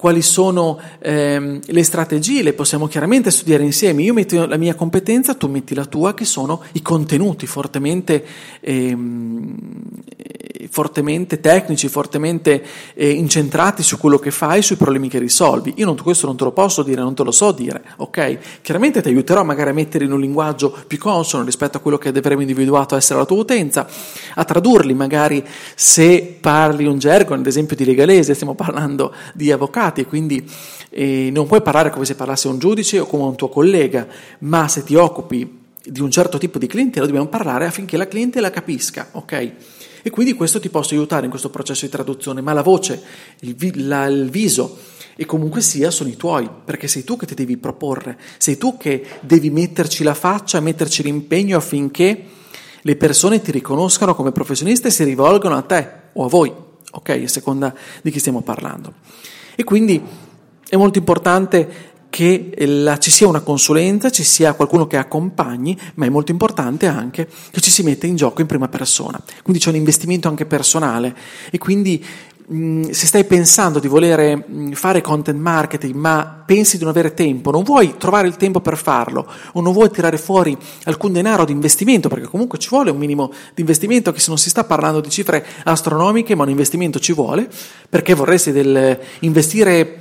quali 0.00 0.22
sono 0.22 0.80
ehm, 0.98 1.60
le 1.62 1.82
strategie, 1.84 2.42
le 2.42 2.54
possiamo 2.54 2.88
chiaramente 2.88 3.30
studiare 3.30 3.64
insieme. 3.64 4.00
Io 4.00 4.14
metto 4.14 4.46
la 4.46 4.56
mia 4.56 4.74
competenza, 4.74 5.34
tu 5.34 5.46
metti 5.46 5.74
la 5.74 5.84
tua, 5.84 6.14
che 6.14 6.24
sono 6.24 6.62
i 6.72 6.80
contenuti 6.80 7.46
fortemente, 7.46 8.24
ehm, 8.60 9.54
fortemente 10.70 11.38
tecnici, 11.40 11.88
fortemente 11.88 12.64
eh, 12.94 13.10
incentrati 13.10 13.82
su 13.82 13.98
quello 13.98 14.18
che 14.18 14.30
fai, 14.30 14.62
sui 14.62 14.76
problemi 14.76 15.10
che 15.10 15.18
risolvi. 15.18 15.74
Io 15.76 15.84
non, 15.84 15.96
questo 15.96 16.26
non 16.26 16.36
te 16.36 16.44
lo 16.44 16.52
posso 16.52 16.82
dire, 16.82 17.02
non 17.02 17.14
te 17.14 17.22
lo 17.22 17.30
so 17.30 17.52
dire, 17.52 17.82
ok? 17.96 18.38
Chiaramente 18.62 19.02
ti 19.02 19.08
aiuterò 19.08 19.44
magari 19.44 19.68
a 19.68 19.74
mettere 19.74 20.06
in 20.06 20.12
un 20.12 20.20
linguaggio 20.20 20.74
più 20.86 20.96
consono 20.96 21.44
rispetto 21.44 21.76
a 21.76 21.80
quello 21.80 21.98
che 21.98 22.08
avremo 22.08 22.40
individuato 22.40 22.96
essere 22.96 23.18
la 23.18 23.26
tua 23.26 23.36
utenza, 23.36 23.86
a 24.34 24.44
tradurli 24.44 24.94
magari 24.94 25.44
se 25.74 26.38
parli 26.40 26.86
un 26.86 26.98
gergo, 26.98 27.34
ad 27.34 27.46
esempio 27.46 27.76
di 27.76 27.84
legalese, 27.84 28.32
stiamo 28.32 28.54
parlando 28.54 29.12
di 29.34 29.52
avvocati 29.52 29.88
avvocati 29.90 30.04
quindi 30.04 30.48
eh, 30.90 31.30
non 31.32 31.46
puoi 31.46 31.62
parlare 31.62 31.90
come 31.90 32.04
se 32.04 32.14
parlasse 32.14 32.48
un 32.48 32.58
giudice 32.58 33.00
o 33.00 33.06
come 33.06 33.24
un 33.24 33.36
tuo 33.36 33.48
collega, 33.48 34.06
ma 34.40 34.68
se 34.68 34.84
ti 34.84 34.94
occupi 34.94 35.58
di 35.82 36.00
un 36.00 36.10
certo 36.10 36.38
tipo 36.38 36.58
di 36.58 36.66
clientela 36.66 37.06
dobbiamo 37.06 37.28
parlare 37.28 37.66
affinché 37.66 37.96
la 37.96 38.06
clientela 38.06 38.50
capisca, 38.50 39.08
ok? 39.12 39.52
E 40.02 40.10
quindi 40.10 40.34
questo 40.34 40.60
ti 40.60 40.68
posso 40.70 40.94
aiutare 40.94 41.24
in 41.24 41.30
questo 41.30 41.50
processo 41.50 41.84
di 41.84 41.90
traduzione, 41.90 42.40
ma 42.40 42.52
la 42.52 42.62
voce, 42.62 43.02
il, 43.40 43.54
vi, 43.54 43.82
la, 43.84 44.06
il 44.06 44.30
viso 44.30 44.78
e 45.14 45.26
comunque 45.26 45.60
sia 45.60 45.90
sono 45.90 46.08
i 46.08 46.16
tuoi, 46.16 46.48
perché 46.64 46.88
sei 46.88 47.04
tu 47.04 47.16
che 47.16 47.26
ti 47.26 47.34
devi 47.34 47.58
proporre, 47.58 48.18
sei 48.38 48.56
tu 48.56 48.76
che 48.78 49.04
devi 49.20 49.50
metterci 49.50 50.02
la 50.02 50.14
faccia, 50.14 50.60
metterci 50.60 51.02
l'impegno 51.02 51.58
affinché 51.58 52.24
le 52.82 52.96
persone 52.96 53.42
ti 53.42 53.50
riconoscano 53.50 54.14
come 54.14 54.32
professionista 54.32 54.88
e 54.88 54.90
si 54.90 55.04
rivolgano 55.04 55.56
a 55.56 55.62
te 55.62 55.90
o 56.14 56.24
a 56.24 56.28
voi, 56.28 56.50
ok? 56.92 57.08
A 57.08 57.28
seconda 57.28 57.74
di 58.00 58.10
chi 58.10 58.18
stiamo 58.18 58.40
parlando. 58.40 58.94
E 59.54 59.64
quindi 59.64 60.00
è 60.68 60.76
molto 60.76 60.98
importante 60.98 61.88
che 62.10 62.52
la, 62.66 62.98
ci 62.98 63.10
sia 63.10 63.28
una 63.28 63.40
consulenza, 63.40 64.10
ci 64.10 64.24
sia 64.24 64.54
qualcuno 64.54 64.86
che 64.86 64.96
accompagni, 64.96 65.78
ma 65.94 66.06
è 66.06 66.08
molto 66.08 66.32
importante 66.32 66.86
anche 66.86 67.28
che 67.50 67.60
ci 67.60 67.70
si 67.70 67.82
metta 67.82 68.06
in 68.06 68.16
gioco 68.16 68.40
in 68.40 68.48
prima 68.48 68.68
persona. 68.68 69.18
Quindi 69.42 69.62
c'è 69.62 69.70
un 69.70 69.76
investimento 69.76 70.28
anche 70.28 70.44
personale 70.44 71.14
e 71.50 71.58
quindi 71.58 72.04
se 72.50 73.06
stai 73.06 73.24
pensando 73.24 73.78
di 73.78 73.86
voler 73.86 74.44
mh, 74.44 74.72
fare 74.72 75.00
content 75.00 75.38
marketing 75.38 75.94
ma 75.94 76.42
pensi 76.44 76.78
di 76.78 76.82
non 76.82 76.92
avere 76.92 77.14
tempo, 77.14 77.52
non 77.52 77.62
vuoi 77.62 77.96
trovare 77.96 78.26
il 78.26 78.34
tempo 78.36 78.60
per 78.60 78.76
farlo 78.76 79.24
o 79.52 79.60
non 79.60 79.72
vuoi 79.72 79.88
tirare 79.90 80.18
fuori 80.18 80.56
alcun 80.84 81.12
denaro 81.12 81.44
di 81.44 81.52
investimento, 81.52 82.08
perché 82.08 82.26
comunque 82.26 82.58
ci 82.58 82.68
vuole 82.68 82.90
un 82.90 82.98
minimo 82.98 83.30
di 83.54 83.60
investimento, 83.60 84.10
che 84.10 84.18
se 84.18 84.30
non 84.30 84.38
si 84.38 84.50
sta 84.50 84.64
parlando 84.64 84.98
di 84.98 85.10
cifre 85.10 85.46
astronomiche, 85.62 86.34
ma 86.34 86.42
un 86.42 86.48
investimento 86.48 86.98
ci 86.98 87.12
vuole, 87.12 87.48
perché 87.88 88.14
vorresti 88.14 88.50
del, 88.50 88.98
investire 89.20 89.99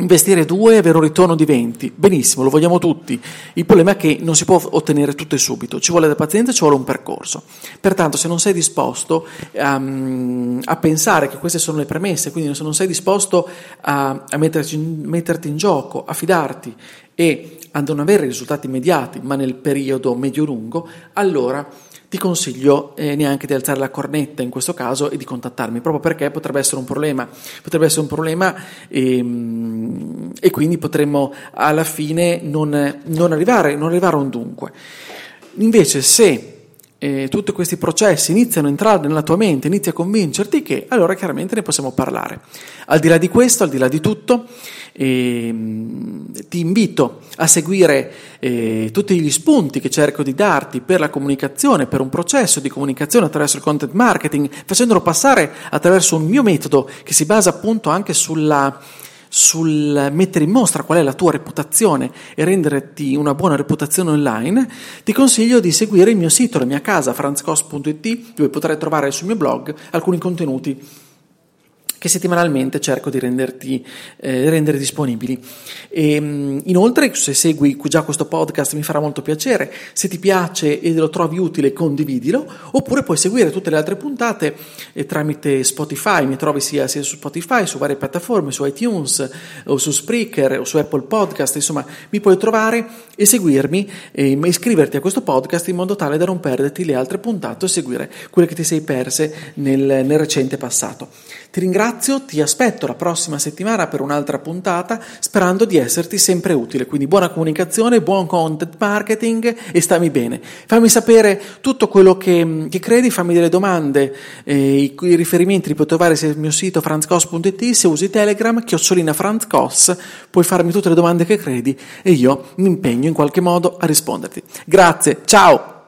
investire 0.00 0.44
2 0.44 0.74
e 0.74 0.78
avere 0.78 0.96
un 0.96 1.02
ritorno 1.04 1.34
di 1.34 1.44
20. 1.44 1.92
Benissimo, 1.94 2.42
lo 2.42 2.50
vogliamo 2.50 2.78
tutti. 2.78 3.20
Il 3.54 3.66
problema 3.66 3.92
è 3.92 3.96
che 3.96 4.18
non 4.20 4.34
si 4.34 4.44
può 4.44 4.60
ottenere 4.70 5.14
tutto 5.14 5.34
e 5.34 5.38
subito, 5.38 5.80
ci 5.80 5.90
vuole 5.90 6.08
da 6.08 6.14
pazienza, 6.14 6.52
ci 6.52 6.60
vuole 6.60 6.76
un 6.76 6.84
percorso. 6.84 7.42
Pertanto, 7.80 8.16
se 8.16 8.28
non 8.28 8.40
sei 8.40 8.52
disposto 8.52 9.26
um, 9.52 10.60
a 10.64 10.76
pensare 10.76 11.28
che 11.28 11.38
queste 11.38 11.58
sono 11.58 11.78
le 11.78 11.86
premesse, 11.86 12.32
quindi 12.32 12.54
se 12.54 12.62
non 12.62 12.74
sei 12.74 12.86
disposto 12.86 13.48
a, 13.82 14.24
a 14.28 14.36
metterti, 14.36 14.76
metterti 14.76 15.48
in 15.48 15.56
gioco, 15.56 16.04
a 16.04 16.12
fidarti 16.12 16.74
e 17.14 17.58
a 17.72 17.80
non 17.80 18.00
avere 18.00 18.26
risultati 18.26 18.66
immediati, 18.66 19.20
ma 19.22 19.36
nel 19.36 19.54
periodo 19.54 20.14
medio-lungo, 20.14 20.88
allora 21.12 21.68
ti 22.10 22.18
consiglio 22.18 22.96
eh, 22.96 23.14
neanche 23.14 23.46
di 23.46 23.54
alzare 23.54 23.78
la 23.78 23.88
cornetta 23.88 24.42
in 24.42 24.50
questo 24.50 24.74
caso 24.74 25.10
e 25.10 25.16
di 25.16 25.24
contattarmi, 25.24 25.80
proprio 25.80 26.02
perché 26.02 26.32
potrebbe 26.32 26.58
essere 26.58 26.78
un 26.78 26.84
problema, 26.84 27.28
potrebbe 27.62 27.86
essere 27.86 28.00
un 28.00 28.08
problema 28.08 28.52
e, 28.88 29.18
ehm, 29.18 30.32
e 30.40 30.50
quindi 30.50 30.76
potremmo 30.76 31.32
alla 31.52 31.84
fine 31.84 32.40
non, 32.42 33.00
non, 33.04 33.32
arrivare, 33.32 33.76
non 33.76 33.90
arrivare 33.90 34.16
a 34.16 34.18
un 34.18 34.28
dunque. 34.28 34.72
Invece 35.58 36.02
se 36.02 36.59
eh, 37.02 37.28
tutti 37.30 37.50
questi 37.52 37.78
processi 37.78 38.30
iniziano 38.30 38.66
a 38.66 38.70
entrare 38.70 39.08
nella 39.08 39.22
tua 39.22 39.36
mente, 39.36 39.68
inizi 39.68 39.88
a 39.88 39.94
convincerti 39.94 40.60
che, 40.60 40.84
allora 40.88 41.14
chiaramente 41.14 41.54
ne 41.54 41.62
possiamo 41.62 41.92
parlare. 41.92 42.40
Al 42.86 42.98
di 42.98 43.08
là 43.08 43.16
di 43.16 43.28
questo, 43.28 43.64
al 43.64 43.70
di 43.70 43.78
là 43.78 43.88
di 43.88 44.00
tutto, 44.00 44.44
eh, 44.92 45.54
ti 46.48 46.60
invito 46.60 47.20
a 47.36 47.46
seguire 47.46 48.12
eh, 48.38 48.90
tutti 48.92 49.18
gli 49.18 49.30
spunti 49.30 49.80
che 49.80 49.88
cerco 49.88 50.22
di 50.22 50.34
darti 50.34 50.82
per 50.82 51.00
la 51.00 51.08
comunicazione, 51.08 51.86
per 51.86 52.02
un 52.02 52.10
processo 52.10 52.60
di 52.60 52.68
comunicazione 52.68 53.24
attraverso 53.24 53.56
il 53.56 53.62
content 53.62 53.92
marketing, 53.92 54.50
facendolo 54.66 55.00
passare 55.00 55.50
attraverso 55.70 56.16
un 56.16 56.26
mio 56.26 56.42
metodo 56.42 56.86
che 57.02 57.14
si 57.14 57.24
basa 57.24 57.48
appunto 57.48 57.88
anche 57.88 58.12
sulla 58.12 58.78
sul 59.32 60.10
mettere 60.12 60.44
in 60.44 60.50
mostra 60.50 60.82
qual 60.82 60.98
è 60.98 61.02
la 61.02 61.14
tua 61.14 61.30
reputazione 61.30 62.10
e 62.34 62.44
renderti 62.44 63.14
una 63.14 63.32
buona 63.32 63.54
reputazione 63.54 64.10
online, 64.10 64.68
ti 65.04 65.12
consiglio 65.12 65.60
di 65.60 65.70
seguire 65.70 66.10
il 66.10 66.16
mio 66.16 66.28
sito, 66.28 66.58
la 66.58 66.64
mia 66.64 66.80
casa, 66.80 67.14
franzcos.it, 67.14 68.34
dove 68.34 68.48
potrai 68.48 68.76
trovare 68.76 69.12
sul 69.12 69.28
mio 69.28 69.36
blog 69.36 69.72
alcuni 69.90 70.18
contenuti 70.18 71.08
che 72.00 72.08
settimanalmente 72.08 72.80
cerco 72.80 73.10
di 73.10 73.18
renderti, 73.18 73.86
eh, 74.16 74.48
rendere 74.48 74.78
disponibili. 74.78 75.38
E, 75.90 76.14
ehm, 76.14 76.62
inoltre, 76.64 77.14
se 77.14 77.34
segui 77.34 77.78
già 77.84 78.00
questo 78.00 78.24
podcast 78.24 78.72
mi 78.72 78.82
farà 78.82 79.00
molto 79.00 79.20
piacere, 79.20 79.70
se 79.92 80.08
ti 80.08 80.18
piace 80.18 80.80
e 80.80 80.94
lo 80.94 81.10
trovi 81.10 81.36
utile 81.36 81.74
condividilo, 81.74 82.50
oppure 82.70 83.02
puoi 83.02 83.18
seguire 83.18 83.50
tutte 83.50 83.68
le 83.68 83.76
altre 83.76 83.96
puntate 83.96 84.56
eh, 84.94 85.04
tramite 85.04 85.62
Spotify, 85.62 86.24
mi 86.24 86.36
trovi 86.36 86.60
sia, 86.60 86.88
sia, 86.88 87.02
su 87.02 87.16
Spotify, 87.16 87.66
su 87.66 87.76
varie 87.76 87.96
piattaforme, 87.96 88.50
su 88.50 88.64
iTunes 88.64 89.30
o 89.66 89.76
su 89.76 89.90
Spreaker 89.90 90.60
o 90.60 90.64
su 90.64 90.78
Apple 90.78 91.02
Podcast, 91.02 91.56
insomma 91.56 91.84
mi 92.08 92.20
puoi 92.20 92.38
trovare 92.38 92.86
e 93.14 93.26
seguirmi 93.26 93.90
e 94.12 94.38
iscriverti 94.42 94.96
a 94.96 95.00
questo 95.00 95.20
podcast 95.20 95.68
in 95.68 95.76
modo 95.76 95.96
tale 95.96 96.16
da 96.16 96.24
non 96.24 96.40
perderti 96.40 96.82
le 96.86 96.94
altre 96.94 97.18
puntate 97.18 97.66
o 97.66 97.68
seguire 97.68 98.10
quelle 98.30 98.48
che 98.48 98.54
ti 98.54 98.64
sei 98.64 98.80
perse 98.80 99.52
nel, 99.56 99.80
nel 99.80 100.18
recente 100.18 100.56
passato. 100.56 101.08
Ti 101.50 101.60
ringrazio 101.60 101.88
ringrazio, 101.90 102.22
ti 102.24 102.40
aspetto 102.40 102.86
la 102.86 102.94
prossima 102.94 103.38
settimana 103.38 103.88
per 103.88 104.00
un'altra 104.00 104.38
puntata, 104.38 105.00
sperando 105.18 105.64
di 105.64 105.76
esserti 105.76 106.18
sempre 106.18 106.52
utile. 106.52 106.86
Quindi 106.86 107.08
buona 107.08 107.30
comunicazione, 107.30 108.00
buon 108.00 108.26
content 108.26 108.74
marketing 108.78 109.54
e 109.72 109.80
stammi 109.80 110.08
bene. 110.10 110.40
Fammi 110.66 110.88
sapere 110.88 111.40
tutto 111.60 111.88
quello 111.88 112.16
che, 112.16 112.66
che 112.70 112.78
credi, 112.78 113.10
fammi 113.10 113.34
delle 113.34 113.48
domande, 113.48 114.14
eh, 114.44 114.82
i, 114.82 114.96
i, 115.00 115.14
riferimenti 115.16 115.68
li 115.68 115.74
puoi 115.74 115.86
trovare 115.86 116.14
sul 116.14 116.36
mio 116.36 116.52
sito 116.52 116.80
franzcos.it, 116.80 117.70
se 117.72 117.86
usi 117.88 118.08
Telegram, 118.08 118.62
chiocciolina 118.62 119.12
franzcos, 119.12 119.96
puoi 120.30 120.44
farmi 120.44 120.70
tutte 120.70 120.88
le 120.88 120.94
domande 120.94 121.24
che 121.24 121.36
credi 121.36 121.76
e 122.02 122.12
io 122.12 122.50
mi 122.56 122.68
impegno 122.68 123.08
in 123.08 123.14
qualche 123.14 123.40
modo 123.40 123.76
a 123.78 123.86
risponderti. 123.86 124.42
Grazie, 124.64 125.18
ciao! 125.24 125.79